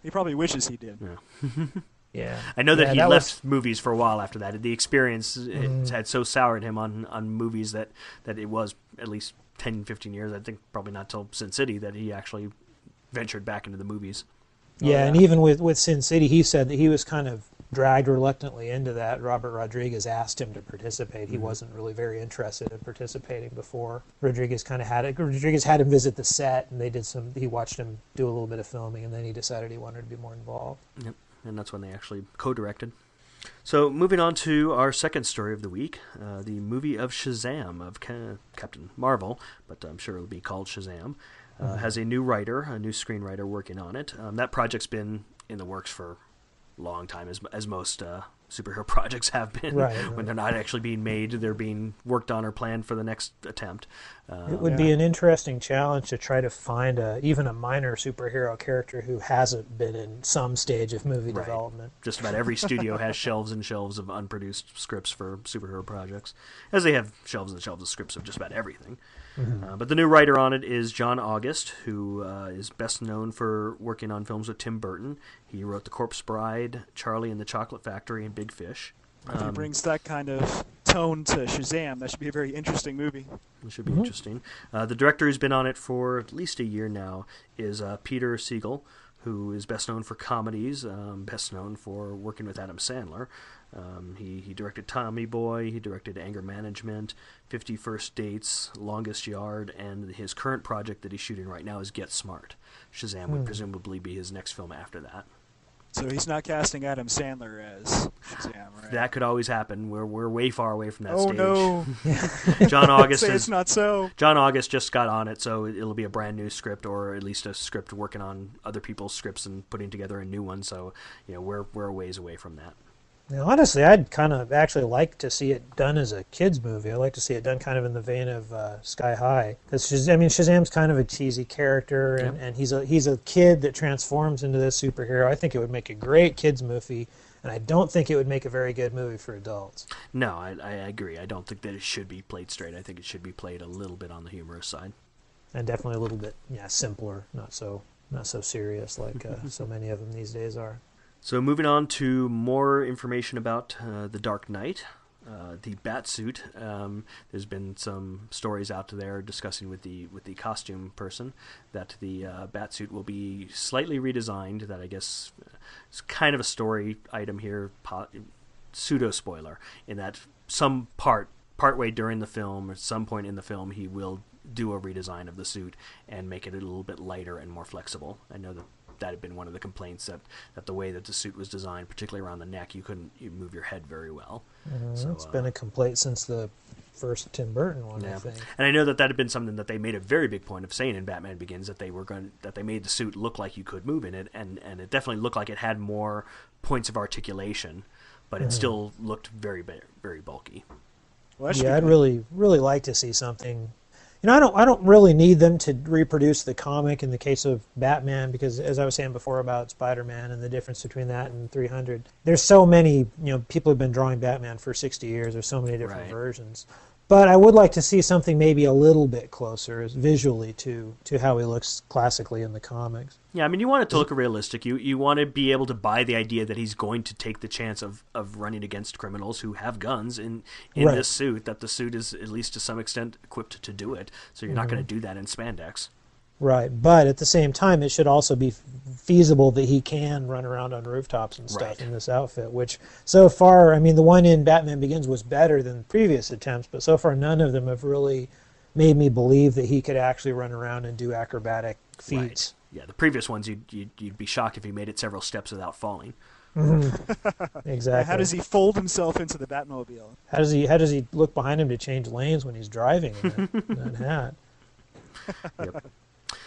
[0.02, 0.98] He probably wishes he did.
[1.00, 1.66] yeah.
[2.16, 4.62] Yeah, I know that Yeah, he that left was- movies for a while after that.
[4.62, 5.90] The experience it Mhm.
[5.90, 7.90] had so soured him on, on movies that,
[8.24, 10.32] that it was at least 10, 15 years.
[10.32, 12.50] I think probably not till Sin City that he actually
[13.12, 14.24] ventured back into the movies.
[14.78, 15.06] yeah, yeah.
[15.06, 18.68] and even with with Sin City, he said that he was kind of dragged reluctantly
[18.70, 19.20] into that.
[19.20, 21.28] Robert Rodriguez asked him to participate.
[21.30, 21.40] He Mhm.
[21.40, 24.02] wasn't really very interested in participating before.
[24.20, 25.18] Rodriguez kind of had it.
[25.18, 27.32] Rodriguez had him visit the set, and they did some.
[27.34, 30.02] He watched him do a little bit of filming, and then he decided he wanted
[30.02, 30.80] to be more involved.
[31.46, 32.92] And that's when they actually co-directed.
[33.62, 37.86] So, moving on to our second story of the week, uh, the movie of Shazam
[37.86, 41.14] of Ca- Captain Marvel, but I'm sure it'll be called Shazam,
[41.60, 44.18] uh, has a new writer, a new screenwriter working on it.
[44.18, 46.16] Um, that project's been in the works for
[46.78, 49.74] a long time, as as most uh, superhero projects have been.
[49.74, 50.26] Right, when right.
[50.26, 53.86] they're not actually being made, they're being worked on or planned for the next attempt.
[54.28, 54.76] Uh, It would yeah.
[54.86, 59.18] be an interesting challenge to try to find a, even a minor superhero character who
[59.20, 61.44] hasn't been in some stage of movie Right.
[61.44, 61.92] development.
[62.02, 66.34] just about every studio has shelves and shelves of unproduced scripts for superhero projects,
[66.72, 68.98] as they have shelves and shelves of scripts of just about everything.
[69.38, 73.32] Uh, but the new writer on it is John August, who uh, is best known
[73.32, 75.18] for working on films with Tim Burton.
[75.46, 78.94] He wrote The Corpse Bride, Charlie and the Chocolate Factory, and Big Fish.
[79.28, 82.54] If he Um, brings that kind of tone to Shazam, that should be a very
[82.54, 83.26] interesting movie.
[83.64, 83.98] It should be Mhm.
[83.98, 84.40] interesting.
[84.72, 87.26] Uh, the director who's been on it for at least a year now
[87.58, 88.82] is uh, Peter Segal,
[89.26, 93.26] who is best known for comedies, um, best known for working with Adam Sandler.
[93.76, 97.12] Um, he, he directed Tommy Boy, he directed Anger Management,
[97.48, 101.90] 50 First Dates, Longest Yard, and his current project that he's shooting right now is
[101.90, 102.54] Get Smart.
[102.94, 103.44] Shazam would Hmm.
[103.46, 105.26] presumably be his next film after that.
[105.96, 108.90] So he's not casting Adam Sandler as Shazam, right?
[108.92, 109.88] That could always happen.
[109.88, 111.36] We're, we're way far away from that oh stage.
[111.38, 111.86] no!
[112.68, 114.10] John August is it's not so.
[114.18, 117.22] John August just got on it, so it'll be a brand new script, or at
[117.22, 120.62] least a script working on other people's scripts and putting together a new one.
[120.62, 120.92] So,
[121.26, 122.74] you know, we're we're a ways away from that.
[123.28, 126.92] Now, honestly, I'd kind of actually like to see it done as a kids movie.
[126.92, 129.56] I'd like to see it done kind of in the vein of uh, Sky High,
[129.64, 133.16] because I mean, Shazam's kind of a cheesy character, and, and he's a he's a
[133.18, 135.26] kid that transforms into this superhero.
[135.26, 137.08] I think it would make a great kids movie,
[137.42, 139.88] and I don't think it would make a very good movie for adults.
[140.12, 141.18] No, I, I agree.
[141.18, 142.76] I don't think that it should be played straight.
[142.76, 144.92] I think it should be played a little bit on the humorous side.
[145.52, 149.66] and definitely a little bit yeah simpler, not so not so serious like uh, so
[149.66, 150.78] many of them these days are.
[151.26, 154.84] So, moving on to more information about uh, the Dark Knight,
[155.28, 156.56] uh, the Batsuit.
[156.56, 161.32] Um, there's been some stories out there discussing with the with the costume person
[161.72, 164.68] that the uh, Batsuit will be slightly redesigned.
[164.68, 165.32] That I guess
[165.92, 168.06] is kind of a story item here, po-
[168.72, 169.58] pseudo spoiler,
[169.88, 173.88] in that some part partway during the film, or some point in the film, he
[173.88, 174.22] will
[174.54, 175.74] do a redesign of the suit
[176.08, 178.18] and make it a little bit lighter and more flexible.
[178.32, 178.64] I know that
[179.00, 180.20] that had been one of the complaints that,
[180.54, 183.30] that the way that the suit was designed, particularly around the neck, you couldn't you
[183.30, 184.42] move your head very well.
[184.66, 186.48] Uh, So, it's uh, been a complaint since the
[186.94, 188.36] first Tim Burton one, I think.
[188.56, 190.64] And I know that that had been something that they made a very big point
[190.64, 193.38] of saying in Batman Begins that they were going that they made the suit look
[193.38, 196.24] like you could move in it, and and it definitely looked like it had more
[196.62, 197.84] points of articulation,
[198.30, 198.52] but it Mhm.
[198.52, 199.62] still looked very
[200.02, 200.64] very bulky.
[201.38, 201.88] Well, yeah, I'd good.
[201.90, 203.72] really, really like to see something.
[204.22, 207.18] You know, I don't, I don't really need them to reproduce the comic in the
[207.18, 211.08] case of Batman because, as I was saying before about Spider-Man and the difference between
[211.08, 212.98] that and 300, there's so many.
[212.98, 215.34] You know, people have been drawing Batman for 60 years.
[215.34, 216.10] There's so many different Right.
[216.10, 216.66] versions.
[217.08, 221.18] But I would like to see something maybe a little bit closer visually to to
[221.20, 223.18] how he looks classically in the comics.
[223.32, 224.66] Yeah, I mean, you want it to look realistic.
[224.66, 227.38] You you want to be able to buy the idea that he's going to take
[227.40, 230.42] the chance of, of running against criminals who have guns in
[230.74, 230.96] in Right.
[230.96, 231.44] this suit.
[231.44, 234.10] That the suit is at least to some extent equipped to do it.
[234.34, 234.88] So you're not going Mm-hmm.
[234.88, 235.90] to do that in spandex.
[236.38, 238.52] Right, but at the same time, it should also be
[238.98, 241.80] feasible that he can run around on rooftops and stuff Right.
[241.80, 242.52] in this outfit.
[242.52, 246.68] Which, so far, I mean, the one in Batman Begins was better than previous attempts,
[246.70, 248.28] but so far, none of them have really
[248.74, 252.52] made me believe that he could actually run around and do acrobatic feats.
[252.70, 255.50] Yeah, the previous ones you'd, you'd you'd be shocked if he made it several steps
[255.52, 256.12] without falling.
[256.54, 257.68] Mm-hmm.
[257.68, 258.10] Exactly.
[258.10, 260.16] How does he fold himself into the Batmobile?
[260.28, 260.66] How does he?
[260.66, 263.32] How does he look behind him to change lanes when he's driving in
[263.68, 264.34] that, that
[265.56, 265.84] hat?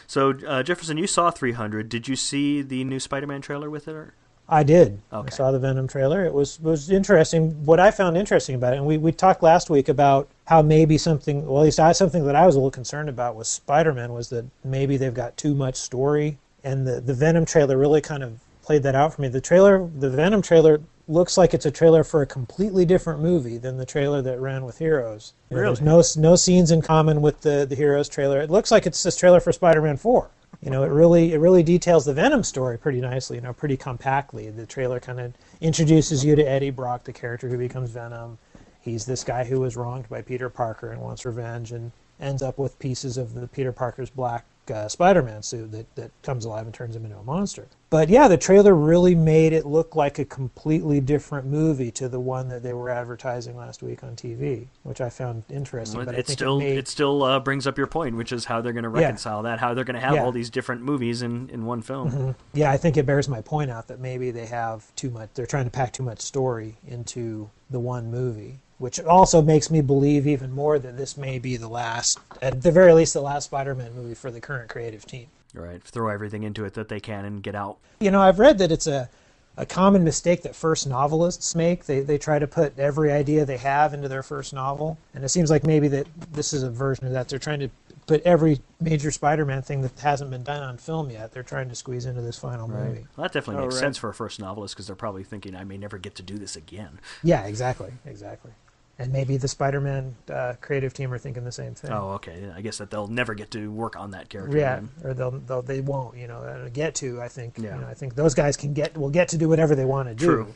[0.09, 1.87] So uh, Jefferson, you saw 300.
[1.87, 3.93] Did you see the new Spider-Man trailer with it?
[3.93, 4.15] Or?
[4.49, 5.01] I did.
[5.13, 5.27] Okay.
[5.27, 6.25] I saw the Venom trailer.
[6.25, 7.63] It was was interesting.
[7.63, 10.97] What I found interesting about it, and we, we talked last week about how maybe
[10.97, 14.11] something, well, at least I, something that I was a little concerned about with Spider-Man
[14.11, 18.23] was that maybe they've got too much story, and the the Venom trailer really kind
[18.23, 19.27] of played that out for me.
[19.27, 23.57] The trailer, the Venom trailer, looks like it's a trailer for a completely different movie
[23.57, 25.33] than the trailer that ran with Heroes.
[25.49, 25.75] You know, Really?
[25.75, 28.39] There's no no scenes in common with the the Heroes trailer.
[28.39, 30.29] It looks like it's this trailer for Spider-Man 4.
[30.61, 33.37] You know, it really it really details the Venom story pretty nicely.
[33.37, 34.49] You know, pretty compactly.
[34.49, 38.37] The trailer kind of introduces you to Eddie Brock, the character who becomes Venom.
[38.81, 42.57] He's this guy who was wronged by Peter Parker and wants revenge, and ends up
[42.57, 46.73] with pieces of the Peter Parker's black uh, Spider-Man suit that, that comes alive and
[46.73, 47.67] turns him into a monster.
[47.89, 52.19] But yeah, the trailer really made it look like a completely different movie to the
[52.19, 56.05] one that they were advertising last week on TV, which I found interesting.
[56.05, 58.31] But I it think still it, made, it still uh, brings up your point, which
[58.31, 59.05] is how they're going to Yeah.
[59.05, 60.23] reconcile that, how they're going to have Yeah.
[60.23, 62.35] all these different movies in, in one film.
[62.53, 65.29] yeah, I think it bears my point out that maybe they have too much.
[65.33, 69.81] They're trying to pack too much story into the one movie, which also makes me
[69.81, 73.45] believe even more that this may be the last, at the very least, the last
[73.45, 75.27] Spider-Man movie for the current creative team.
[75.53, 77.77] Right, throw everything into it that they can and get out.
[77.99, 79.09] You know, I've read that it's a
[79.57, 81.85] a common mistake that first novelists make.
[81.85, 85.29] They they try to put every idea they have into their first novel, and it
[85.29, 87.27] seems like maybe that this is a version of that.
[87.27, 87.69] They're trying to
[88.07, 91.33] put every major Spider-Man thing that hasn't been done on film yet.
[91.33, 93.05] They're trying to squeeze into this final movie.
[93.17, 93.81] Well, that definitely Oh, makes right.
[93.81, 96.37] sense for a first novelist because they're probably thinking, I may never get to do
[96.37, 96.99] this again.
[97.21, 98.51] Yeah, exactly, exactly.
[98.99, 101.91] And maybe the Spider-Man uh, creative team are thinking the same thing.
[101.91, 102.51] Oh, okay.
[102.53, 104.57] I guess that they'll never get to work on that character.
[104.57, 104.89] yeah, again.
[105.05, 106.17] or they'll, they'll they won't.
[106.17, 107.21] You know, get to.
[107.21, 107.57] I think.
[107.57, 107.75] Yeah.
[107.75, 110.09] You know, I think those guys can get will get to do whatever they want
[110.09, 110.25] to do.
[110.25, 110.55] True.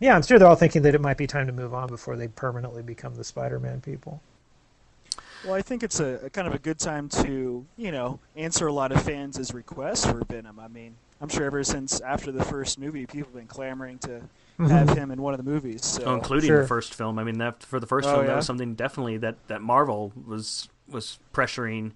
[0.00, 2.16] Yeah, I'm sure they're all thinking that it might be time to move on before
[2.16, 4.20] they permanently become the Spider-Man people.
[5.44, 8.66] Well, I think it's a, a kind of a good time to, you know, answer
[8.66, 10.58] a lot of fans' requests for Venom.
[10.58, 14.22] I mean, I'm sure ever since after the first movie, people have been clamoring to
[14.58, 15.84] have him in one of the movies.
[15.84, 16.62] So Oh, including Sure.
[16.62, 17.18] the first film.
[17.18, 20.12] I mean, that for the first Oh, film, that was something definitely that, that Marvel
[20.26, 21.92] was was pressuring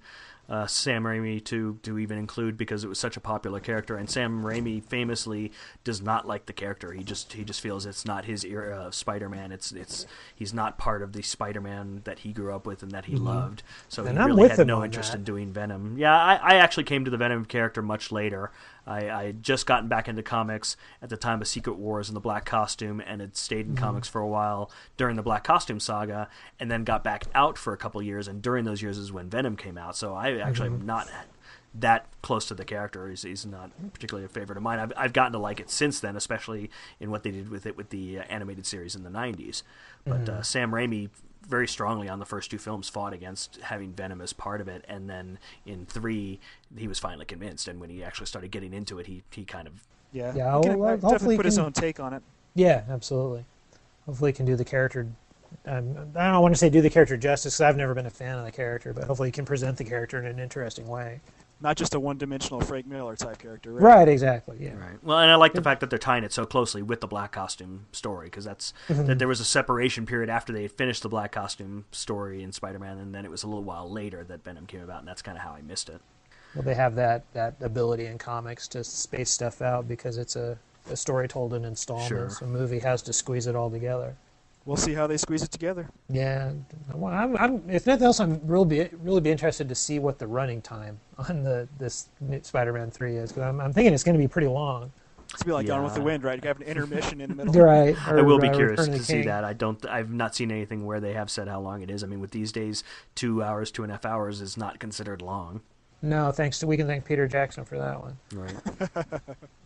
[0.48, 3.96] uh, Sam Raimi to to even include because it was such a popular character.
[3.96, 5.52] And Sam Raimi famously
[5.84, 6.90] does not like the character.
[6.90, 9.52] He just he just feels it's not his era of Spider-Man.
[9.52, 13.04] It's it's he's not part of the Spider-Man that he grew up with and that
[13.04, 13.62] he loved.
[13.88, 15.18] So And he I'm really with had him no interest that.
[15.18, 15.96] in doing Venom.
[15.96, 18.50] Yeah, I, I actually came to the Venom character much later.
[18.90, 22.16] I, I had just gotten back into comics at the time of Secret Wars and
[22.16, 23.76] the Black Costume, and had stayed Mm-hmm.
[23.76, 27.56] in comics for a while during the Black Costume saga, and then got back out
[27.56, 28.26] for a couple years.
[28.28, 29.96] And during those years is when Venom came out.
[29.96, 30.80] So I actually Mm-hmm.
[30.80, 31.08] am not
[31.72, 33.08] that close to the character.
[33.08, 34.80] He's, he's not particularly a favorite of mine.
[34.80, 37.76] I've, I've gotten to like it since then, especially in what they did with it
[37.76, 39.62] with the uh, animated series in the '90s.
[40.04, 40.38] But Mm-hmm.
[40.38, 41.10] uh, Sam Raimi
[41.48, 44.84] very strongly on the first two films fought against having Venom as part of it,
[44.88, 46.38] and then in three
[46.76, 47.68] he was finally convinced.
[47.68, 49.74] And when he actually started getting into it, he he kind of
[50.12, 52.22] yeah, Yeah, he well, definitely hopefully put his can- own take on it.
[52.54, 53.44] Yeah, absolutely.
[54.06, 55.06] Hopefully, he can do the character.
[55.66, 58.10] Um, I don't want to say do the character justice because I've never been a
[58.10, 61.20] fan of the character, but hopefully, he can present the character in an interesting way.
[61.62, 63.82] Not just a one-dimensional Frank Miller type character, right?
[63.82, 64.56] Right, exactly.
[64.60, 64.78] Yeah.
[64.78, 65.02] Right.
[65.02, 67.32] Well, and I like the fact that they're tying it so closely with the Black
[67.32, 69.06] Costume story because that's mm-hmm.
[69.06, 72.52] that there was a separation period after they had finished the Black Costume story in
[72.52, 75.20] Spider-Man, and then it was a little while later that Venom came about, and that's
[75.20, 76.00] kind of how I missed it.
[76.54, 80.58] Well, they have that that ability in comics to space stuff out because it's a,
[80.90, 82.38] a story told in installments.
[82.38, 82.48] Sure.
[82.48, 84.16] A movie has to squeeze it all together.
[84.66, 85.88] We'll see how they squeeze it together.
[86.08, 86.52] Yeah,
[86.92, 90.18] well, I'm, I'm, if nothing else, I'm really be really be interested to see what
[90.18, 92.08] the running time on the this
[92.42, 94.92] Spider-Man three is because I'm, I'm thinking it's going to be pretty long.
[95.32, 96.42] It's be like Gone with the Wind, right?
[96.42, 97.54] You have an intermission in the middle.
[97.54, 97.96] You're right.
[98.06, 99.44] I will be uh, curious to see that.
[99.44, 99.84] I don't.
[99.86, 102.02] I've not seen anything where they have said how long it is.
[102.02, 102.82] I mean, with these days,
[103.14, 105.60] two hours, two and a half hours is not considered long.
[106.02, 108.18] No, thanks to we can thank Peter Jackson for that one.
[108.32, 109.30] Right.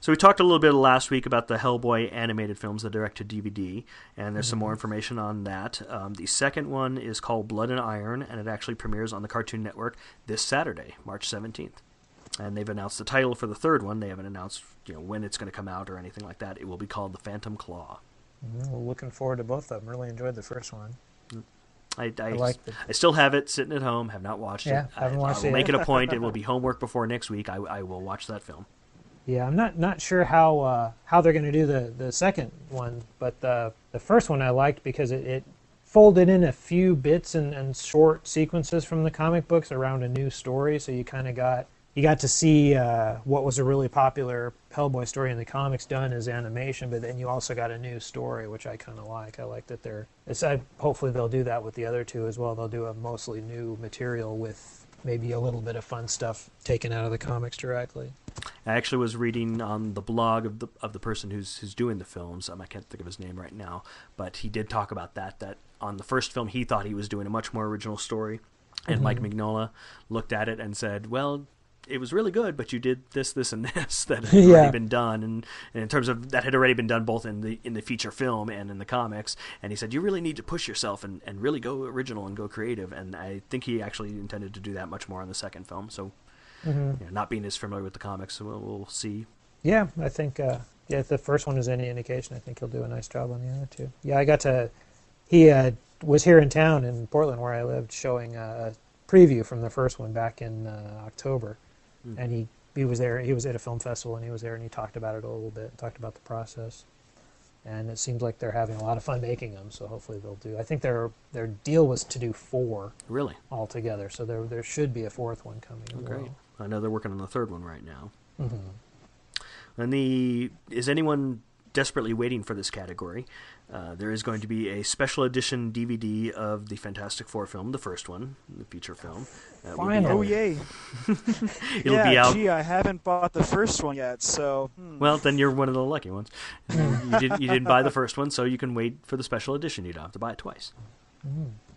[0.00, 3.16] so we talked a little bit last week about the Hellboy animated films, the direct
[3.18, 3.84] to DVD,
[4.16, 5.82] and there's some more information on that.
[5.88, 9.28] Um, the second one is called Blood and Iron, and it actually premieres on the
[9.28, 11.72] Cartoon Network this Saturday, March 17th.
[12.38, 14.00] And they've announced the title for the third one.
[14.00, 16.58] They haven't announced you know when it's going to come out or anything like that.
[16.60, 18.00] It will be called The Phantom Claw.
[18.44, 19.88] Mhm, Well, looking forward to both of them.
[19.88, 20.96] Really enjoyed the first one.
[21.98, 22.74] I, I, I liked it.
[22.86, 24.10] I still have it sitting at home.
[24.10, 24.90] Have not watched Yeah, it.
[24.94, 26.12] haven't I, watched I will it make it a point.
[26.12, 27.48] It will be homework before next week.
[27.48, 28.66] I, I will watch that film.
[29.26, 32.52] Yeah, I'm not not sure how uh, how they're going to do the the second
[32.70, 35.44] one, but the the first one I liked because it, it
[35.84, 40.08] folded in a few bits and, and short sequences from the comic books around a
[40.08, 41.66] new story, so you kind of got
[41.96, 45.86] you got to see uh, what was a really popular Hellboy story in the comics
[45.86, 49.06] done as animation, but then you also got a new story, which I kind of
[49.06, 49.40] like.
[49.40, 50.06] I like that they're.
[50.28, 52.54] I, hopefully they'll do that with the other two as well.
[52.54, 56.92] They'll do a mostly new material with maybe a little bit of fun stuff taken
[56.92, 58.12] out of the comics directly.
[58.64, 61.98] I actually was reading on the blog of the of the person who's who's doing
[61.98, 62.48] the films.
[62.48, 63.82] Um, I can't think of his name right now,
[64.16, 65.38] but he did talk about that.
[65.40, 68.40] That on the first film, he thought he was doing a much more original story,
[68.86, 69.70] and Mike Mignola
[70.08, 71.46] looked at it and said, "Well."
[71.86, 74.46] It was really good, but you did this, this, and this that had Yeah.
[74.46, 77.40] already been done, and, and in terms of that had already been done both in
[77.42, 79.36] the in the feature film and in the comics.
[79.62, 82.36] And he said you really need to push yourself and, and really go original and
[82.36, 82.92] go creative.
[82.92, 85.90] And I think he actually intended to do that much more on the second film.
[85.90, 86.12] So
[86.64, 89.26] hmm you know, not being as familiar with the comics, we'll, we'll see.
[89.62, 90.58] Yeah, I think uh,
[90.88, 93.30] yeah, if the first one is any indication, I think he'll do a nice job
[93.30, 93.92] on the other two.
[94.02, 94.70] Yeah, I got to.
[95.28, 95.72] He uh,
[96.02, 98.74] was here in town in Portland where I lived, showing a
[99.08, 101.58] preview from the first one back in uh, October,
[102.06, 102.18] Hmm.
[102.18, 103.18] and he he was there.
[103.20, 105.24] He was at a film festival, and he was there, and he talked about it
[105.24, 106.84] a little bit, talked about the process,
[107.64, 109.70] and it seems like they're having a lot of fun making them.
[109.70, 110.58] So hopefully they'll do.
[110.58, 113.34] I think their their deal was to do four Really?
[113.50, 115.84] altogether, so there there should be a fourth one coming.
[115.90, 116.20] as Great.
[116.22, 116.36] well.
[116.60, 118.10] I know they're working on the third one right now.
[118.40, 118.60] Mhm.
[119.78, 121.42] And the is anyone
[121.72, 123.26] desperately waiting for this category?
[123.72, 127.72] Uh, there is going to be a special edition DVD of the Fantastic Four film,
[127.72, 129.26] the first one, the feature film.
[129.64, 130.12] Uh, will Finally.
[130.14, 130.56] Oh yay!
[131.78, 132.34] It'll yeah, be out.
[132.34, 135.00] gee, I haven't bought the first one yet, so hmm.
[135.00, 136.28] Well, then you're one of the lucky ones.
[136.70, 139.56] you didn't you didn't buy the first one, so you can wait for the special
[139.56, 139.84] edition.
[139.84, 140.72] You don't have to buy it twice.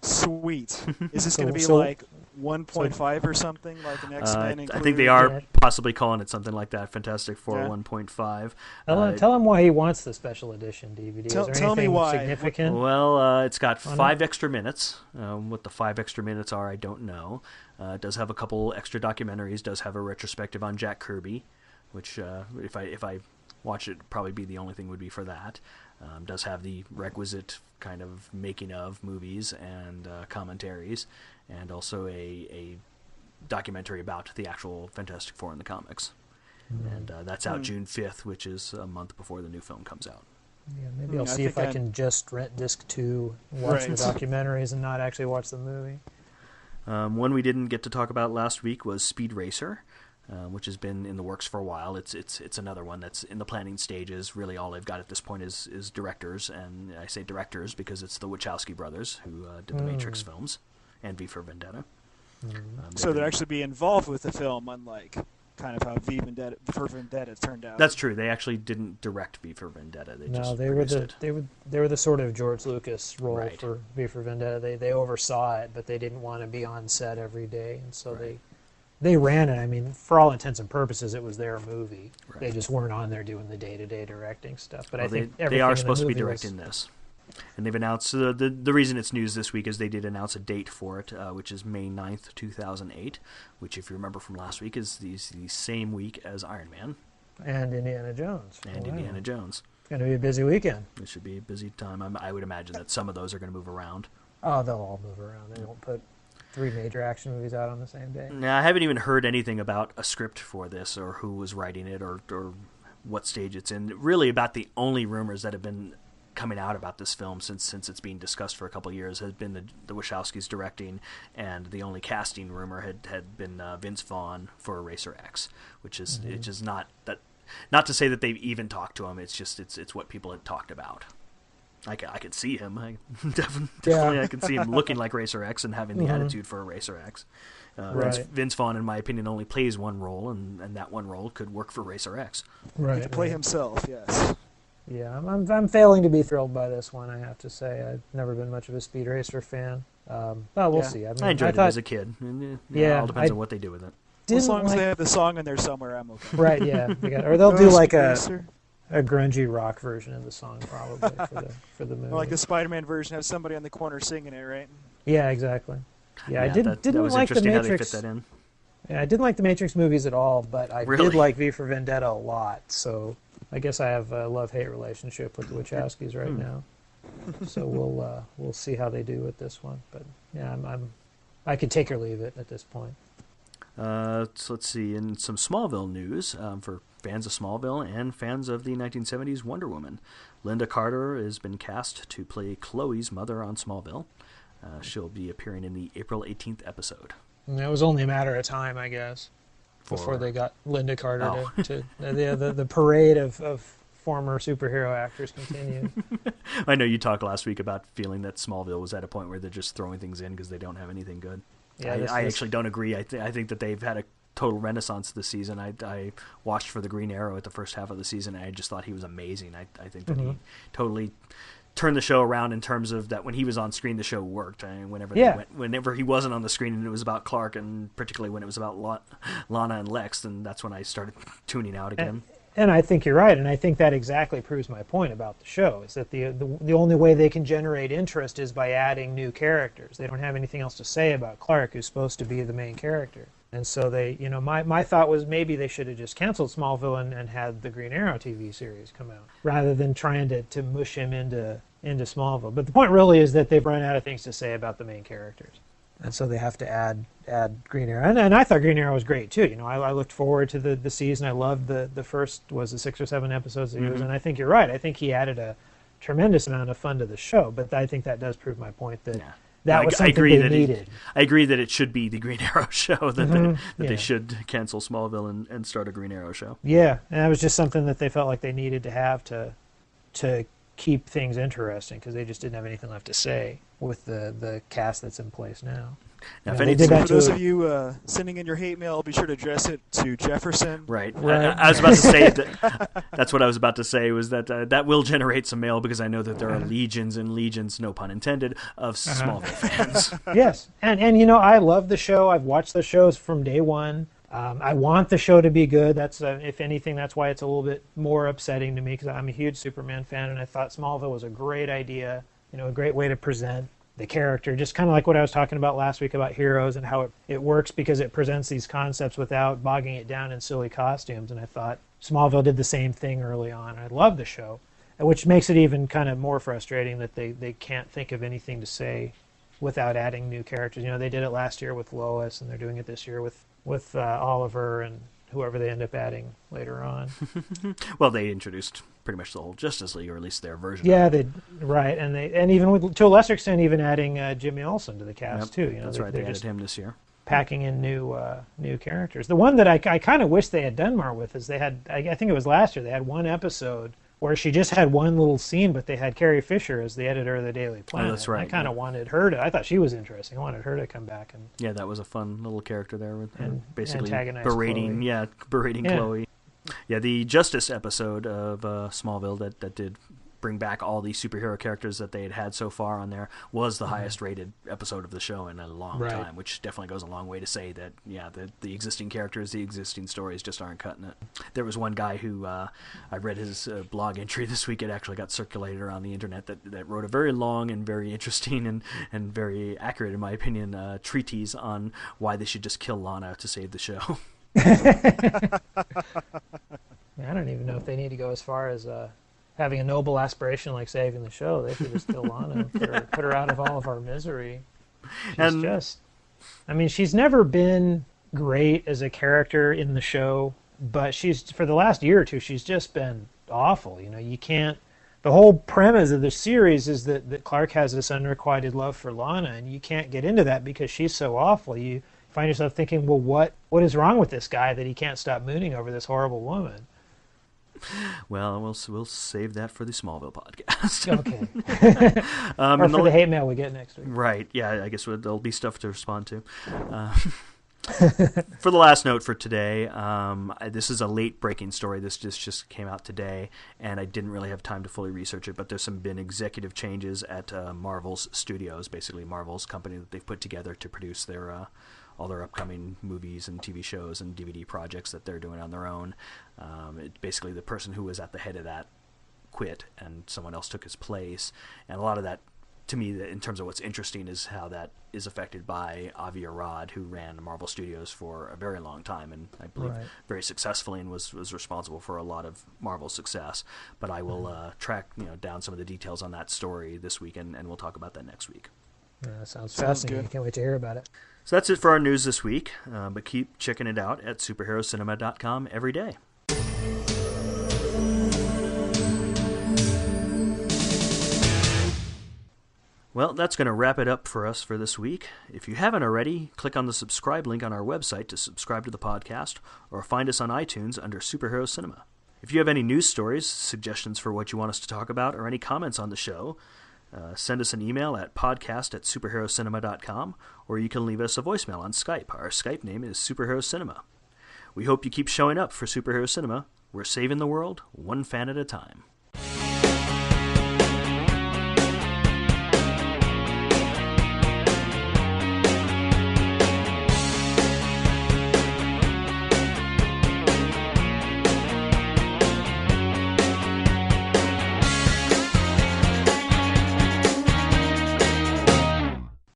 [0.02, 0.72] sweet.
[1.12, 2.04] Is this So- going to be so- like
[2.42, 4.40] 1.5 or something, like an X Uh,
[4.74, 5.40] I think they are Yeah.
[5.54, 6.92] possibly calling it something like that.
[6.92, 7.68] Fantastic Four Yeah.
[7.68, 8.56] 1.5.
[8.86, 11.30] Tell, him, Uh, tell him why he wants the special edition DVD.
[11.30, 12.18] Tell- Is there tell me why.
[12.18, 12.76] significant?
[12.76, 13.98] Well, uh, it's got Why not?
[13.98, 15.00] five extra minutes.
[15.18, 17.42] Um, what the five extra minutes are, I don't know.
[17.80, 19.62] Uh, it does have a couple extra documentaries.
[19.64, 21.46] Does have a retrospective on Jack Kirby,
[21.92, 23.20] which uh, if I if I
[23.64, 25.60] watch it, probably be the only thing would be for that.
[26.02, 31.08] Um, does have the requisite kind of making of movies and uh, commentaries,
[31.50, 32.78] and also a a
[33.47, 36.14] documentary about the actual Fantastic Four in the comics.
[36.70, 37.64] And uh, that's out Hmm.
[37.64, 40.24] June fifth, which is a month before the new film comes out.
[40.80, 43.62] Yeah, maybe Hmm, I'll I see if I I'd- can just rent disc two, and
[43.64, 46.00] watch the documentaries, and not actually watch the movie.
[46.86, 49.84] Um, one we didn't get to talk about last week was Speed Racer,
[50.32, 51.95] uh, which has been in the works for a while.
[51.95, 54.36] It's it's it's another one that's in the planning stages.
[54.36, 58.04] Really, all they've got at this point is is directors, and I say directors because
[58.04, 59.93] it's the Wachowski brothers who uh, did the Mm.
[59.93, 60.60] Matrix films
[61.04, 61.84] and V for Vendetta.
[62.43, 65.18] Um, So they've actually be involved with the film, unlike
[65.58, 67.78] kind of how V Vendetta, for Vendetta turned out.
[67.78, 68.16] that's true.
[68.16, 70.16] They actually didn't direct V for Vendetta.
[70.18, 71.16] They no, just they were the it.
[71.20, 73.60] they were they were the sort of George Lucas role Right.
[73.60, 74.60] for V for Vendetta.
[74.62, 77.93] They they oversaw it, but they didn't want to be on set every day, and
[77.93, 78.20] so Right.
[78.22, 78.39] they
[79.02, 79.58] they ran it.
[79.58, 82.12] I mean, for all intents and purposes, it was their movie.
[82.39, 84.88] They just weren't on there doing the day to day directing stuff.
[84.91, 86.41] But I Well, think they, they everything in are the supposed to be movie was-
[86.41, 86.89] directing this.
[87.58, 90.36] And they've announced uh, the the reason it's news this week is they did announce
[90.36, 93.20] a date for it, uh, which is May 9th, 2008,
[93.60, 96.96] which, if you remember from last week, is the, the same week as Iron Man
[97.46, 98.60] and Indiana Jones.
[98.68, 98.90] and Wow.
[98.90, 99.64] Indiana Jones.
[99.82, 100.86] It's going to be a busy weekend.
[101.02, 102.02] It should be a busy time.
[102.02, 104.08] I'm, I would imagine that some of those are going to move around.
[104.44, 105.56] Oh, they'll all move around.
[105.56, 106.02] They won't put
[106.54, 108.30] three major action movies out on the same day.
[108.32, 111.88] Now, I haven't even heard anything about a script for this or who was writing
[111.88, 112.54] it or, or
[113.04, 113.88] what stage it's in.
[114.00, 115.94] Really, about the only rumors that have been
[116.36, 119.20] coming out about this film since since it's being discussed for a couple of years
[119.20, 121.00] has been the, the Wachowskis directing,
[121.36, 125.50] and the only casting rumor had had been uh, Vince Vaughn for Racer X,
[125.82, 127.20] which is which is not that.
[127.72, 129.18] Not to say that they've even talked to him.
[129.18, 131.06] It's just it's it's what people had talked about.
[131.88, 132.78] I can, I could see him.
[132.78, 132.98] I
[133.34, 136.10] definitely, definitely I can see him looking like Racer X and having the Mhm.
[136.10, 137.26] attitude for a Racer X.
[137.78, 138.14] Uh, Right.
[138.16, 141.30] Vince, Vince Vaughn, in my opinion, only plays one role, and, and that one role
[141.30, 142.44] could work for Racer X.
[142.78, 143.02] Right.
[143.02, 143.32] to play right.
[143.32, 144.36] himself, yes.
[144.90, 147.10] Yeah, I'm, I'm, I'm failing to be thrilled by this one.
[147.10, 149.84] I have to say, I've never been much of a Speed Racer fan.
[150.08, 150.88] Um, well, we'll Yeah.
[150.88, 151.06] see.
[151.06, 152.14] I, mean, I enjoyed thought, it as a kid.
[152.20, 153.94] And, you know, Yeah, it all depends I on what they do with it.
[154.26, 156.38] didn't as long as they have the song in there somewhere, I'm okay.
[156.38, 156.64] right.
[156.64, 158.46] Yeah, they got- or they'll do Oh, like a, Racer.
[158.90, 162.08] a grungy rock version of the song probably for the for the movie.
[162.12, 164.68] Or like the Spider-Man version, have somebody on the corner singing it, right?
[165.06, 165.78] Yeah, exactly.
[166.28, 167.92] Yeah, I didn't that, didn't that was like the interesting how they Matrix.
[167.92, 168.24] fit that in.
[168.90, 171.06] Yeah, I didn't like the Matrix movies at all, but I Really?
[171.10, 172.64] did like V for Vendetta a lot.
[172.68, 173.16] So
[173.52, 176.39] I guess I have a love-hate relationship with the Wachowskis right Hmm.
[176.39, 176.64] now.
[177.45, 179.82] so we'll uh, we'll see how they do with this one.
[179.91, 180.91] But yeah, I'm, I'm
[181.45, 182.93] I could take or leave it at this point.
[183.78, 184.93] Uh, so let's see.
[184.95, 189.68] In some Smallville news, um, for fans of Smallville and fans of the 1970s Wonder
[189.68, 190.00] Woman,
[190.43, 194.06] Lynda Carter has been cast to play Chloe's mother on Smallville.
[194.62, 197.14] Uh, she'll be appearing in the April 18th episode.
[197.47, 199.30] And it was only a matter of time, I guess,
[199.90, 201.52] For- before they got Lynda Carter Oh.
[201.64, 203.62] to, to the, the the parade of, of
[203.94, 205.92] former superhero actors continued.
[206.68, 209.40] I know you talked last week about feeling that Smallville was at a point where
[209.40, 211.42] they're just throwing things in because they don't have anything good.
[211.80, 212.96] Yeah, I, this- I this- actually don't agree.
[212.96, 214.04] I, th- I think that they've had a
[214.36, 215.60] total renaissance this season.
[215.60, 216.12] I, I
[216.46, 218.70] watched for the Green Arrow at the first half of the season, and I just
[218.70, 219.54] thought he was amazing.
[219.54, 220.36] I, I think that he Mhm.
[220.72, 221.12] totally
[221.80, 224.22] turned the show around in terms of that when he was on screen, the show
[224.22, 224.66] worked.
[224.66, 225.32] I mean, whenever Yeah.
[225.32, 228.30] they went, whenever he wasn't on the screen and it was about Clark, and particularly
[228.30, 229.00] when it was about La-
[229.48, 231.14] Lana and Lex, then that's when I started
[231.48, 232.22] tuning out again.
[232.58, 235.46] And I think you're right, and I think that exactly proves my point about the
[235.46, 239.16] show is that the, the the only way they can generate interest is by adding
[239.16, 239.96] new characters.
[239.98, 242.76] They don't have anything else to say about Clark, who's supposed to be the main
[242.76, 243.30] character.
[243.54, 246.50] And so they, you know, my, my thought was maybe they should have just canceled
[246.50, 250.44] Smallville and, and had the Green Arrow TV series come out rather than trying to,
[250.44, 252.54] to mush him into into Smallville.
[252.54, 254.84] But the point really is that they've run out of things to say about the
[254.84, 255.54] main characters,
[256.04, 258.04] and so they have to add add Green Arrow.
[258.10, 259.46] And, and I thought Green Arrow was great too.
[259.48, 261.28] You know, I, I looked forward to the, the season.
[261.28, 264.06] I loved the the first was the six or seven episodes that he was Mhm.
[264.06, 264.12] in.
[264.12, 264.70] I think you're right.
[264.70, 265.56] I think he added a
[266.02, 267.52] tremendous amount of fun to the show.
[267.52, 269.32] But I think that does prove my point that Yeah.
[269.66, 270.90] that I- was I something agree they that it- needed.
[271.16, 273.88] I agree that it should be the Green Arrow show that Mhm, they, that yeah.
[273.90, 276.58] they should cancel Smallville and, and start a Green Arrow show.
[276.64, 279.54] Yeah, and that was just something that they felt like they needed to have to
[280.14, 280.46] to
[280.80, 284.62] keep things interesting because they just didn't have anything left to say with the the
[284.70, 285.98] cast that's in place now.
[286.46, 289.12] Now, Yeah, if anything, For those of you uh, sending in your hate mail, be
[289.12, 290.84] sure to address it to Jefferson.
[290.88, 291.14] Right.
[291.18, 291.46] Right.
[291.46, 293.06] I, I was about to say that.
[293.14, 295.82] That's what I was about to say was that uh, that will generate some mail
[295.82, 300.14] because I know that there are legions and legions, no pun intended, of Smallville fans.
[300.34, 302.30] yes, and and you know I love the show.
[302.30, 304.08] I've watched the shows from day one.
[304.32, 305.96] Um, I want the show to be good.
[305.96, 309.08] That's uh, if anything, that's why it's a little bit more upsetting to me because
[309.08, 312.24] I'm a huge Superman fan, and I thought Smallville was a great idea.
[312.52, 313.68] You know, a great way to present
[314.00, 316.78] the character, just kind of like what I was talking about last week about heroes
[316.78, 320.40] and how it, it works because it presents these concepts without bogging it down in
[320.42, 321.32] silly costumes.
[321.32, 323.78] And I thought Smallville did the same thing early on.
[323.78, 324.62] I love the show,
[325.00, 328.62] which makes it even kind of more frustrating that they, they can't think of anything
[328.62, 329.12] to say
[329.60, 330.84] without adding new characters.
[330.84, 333.22] You know, they did it last year with Lois, and they're doing it this year
[333.22, 334.99] with with uh, Oliver and
[335.32, 337.09] whoever they end up adding later on.
[337.99, 340.88] well, they introduced pretty much the whole Justice League, or at least their version.
[340.88, 341.28] yeah, they
[341.61, 344.97] right, and they and even with, to a lesser extent, even adding uh, Jimmy Olsen
[344.97, 345.74] to the cast Yep, too.
[345.74, 346.13] You know, that's they, right.
[346.13, 346.95] They added just him this year.
[347.26, 349.28] packing in new uh, new characters.
[349.28, 351.59] The one that I, I kind of wish they had done more with is they
[351.59, 354.72] had I, I think it was last year they had one episode where she just
[354.72, 357.82] had one little scene, but they had Carrie Fisher as the editor of the Daily
[357.84, 358.09] Planet.
[358.09, 358.80] Oh, that's right, I kind of yeah.
[358.80, 359.41] wanted her to.
[359.41, 360.38] I thought she was interesting.
[360.38, 363.15] I wanted her to come back and Yeah, that was a fun little character there,
[363.15, 365.05] with And and basically berating, Chloe.
[365.05, 365.97] yeah, berating Yeah.
[365.97, 366.28] Chloe.
[366.88, 369.97] Yeah, the Justice episode of uh, Smallville that that did
[370.42, 373.78] bring back all these superhero characters that they had had so far on there was
[373.78, 376.04] the highest rated episode of the show in a long Mm-hmm.
[376.04, 376.12] Right.
[376.24, 379.52] time, which definitely goes a long way to say that yeah, the the existing characters,
[379.52, 381.16] the existing stories just aren't cutting it.
[381.56, 382.68] There was one guy who uh,
[383.12, 384.82] I read his uh, blog entry this week.
[384.82, 388.14] It actually got circulated around the internet that, that wrote a very long and very
[388.14, 392.80] interesting and, and very accurate, in my opinion, uh, treatise on why they should just
[392.80, 394.00] kill Lana to save the show.
[394.56, 395.60] I
[397.34, 399.10] don't even know if they need to go as far as uh,
[399.60, 401.62] having a noble aspiration like saving the show.
[401.62, 403.99] They could just kill Lana and put her, put her out of all of our
[403.99, 404.62] misery.
[405.32, 405.99] She's And- just,
[406.68, 411.66] I mean, she's never been great as a character in the show, but she's, for
[411.66, 413.99] the last year or two, she's just been awful.
[413.99, 414.78] You know, you can't,
[415.24, 419.12] the whole premise of the series is that, that Clark has this unrequited love for
[419.12, 421.76] Lana, and you can't get into that because she's so awful.
[421.76, 425.18] You find yourself thinking, well, what, what is wrong with this guy that he can't
[425.18, 426.88] stop mooning over this horrible woman?
[428.30, 431.10] well, we'll we'll save that for the Smallville podcast.
[431.20, 432.22] Okay.
[432.58, 434.08] um, or for the- the hate mail we get next week.
[434.10, 434.48] Right.
[434.54, 436.44] Yeah, I guess there'll be stuff to respond to.
[436.92, 437.16] Uh,
[438.60, 442.00] for the last note for today, um, I- this is a late breaking story.
[442.00, 443.50] This just just came out today,
[443.80, 445.56] and I didn't really have time to fully research it.
[445.56, 450.26] But there's some been executive changes at uh, Marvel's studios, basically Marvel's company that they've
[450.26, 451.66] put together to produce their uh,
[452.20, 455.88] all their upcoming movies and TV shows and DVD projects that they're doing on their
[455.88, 456.13] own.
[456.57, 458.88] Um, it, basically, the person who was at the head of that
[459.51, 461.51] quit, and someone else took his place,
[461.88, 462.41] and a lot of that
[462.88, 466.89] to me, in terms of what's interesting, is how that is affected by Avi Arad,
[466.91, 470.05] who ran Marvel Studios for a very long time, and I believe Right.
[470.28, 473.63] very successfully, and was was responsible for a lot of Marvel's success.
[473.99, 476.97] But I will uh, track you know down some of the details on that story
[476.97, 478.70] this week, and, and we'll talk about that next week.
[479.22, 480.24] That sounds, Sounds fascinating.
[480.24, 480.32] good.
[480.32, 481.09] Can't wait to hear about it.
[481.43, 482.72] So that's it for our news this week.
[482.91, 486.17] Uh, but keep checking it out at superherocinema.com every day.
[493.11, 495.28] Well, that's going to wrap it up for us for this week.
[495.51, 498.91] If you haven't already, click on the subscribe link on our website to subscribe to
[498.91, 499.55] the podcast
[499.89, 502.03] or find us on iTunes under Superhero Cinema.
[502.41, 505.36] If you have any news stories, suggestions for what you want us to talk about,
[505.36, 506.55] or any comments on the show,
[507.14, 510.36] Uh, send us an email at podcast at superherocinema.com,
[510.68, 512.30] or you can leave us a voicemail on Skype.
[512.30, 514.03] Our Skype name is Superhero Cinema.
[514.76, 516.68] We hope you keep showing up for Superhero Cinema.
[516.93, 519.03] We're saving the world one fan at a time.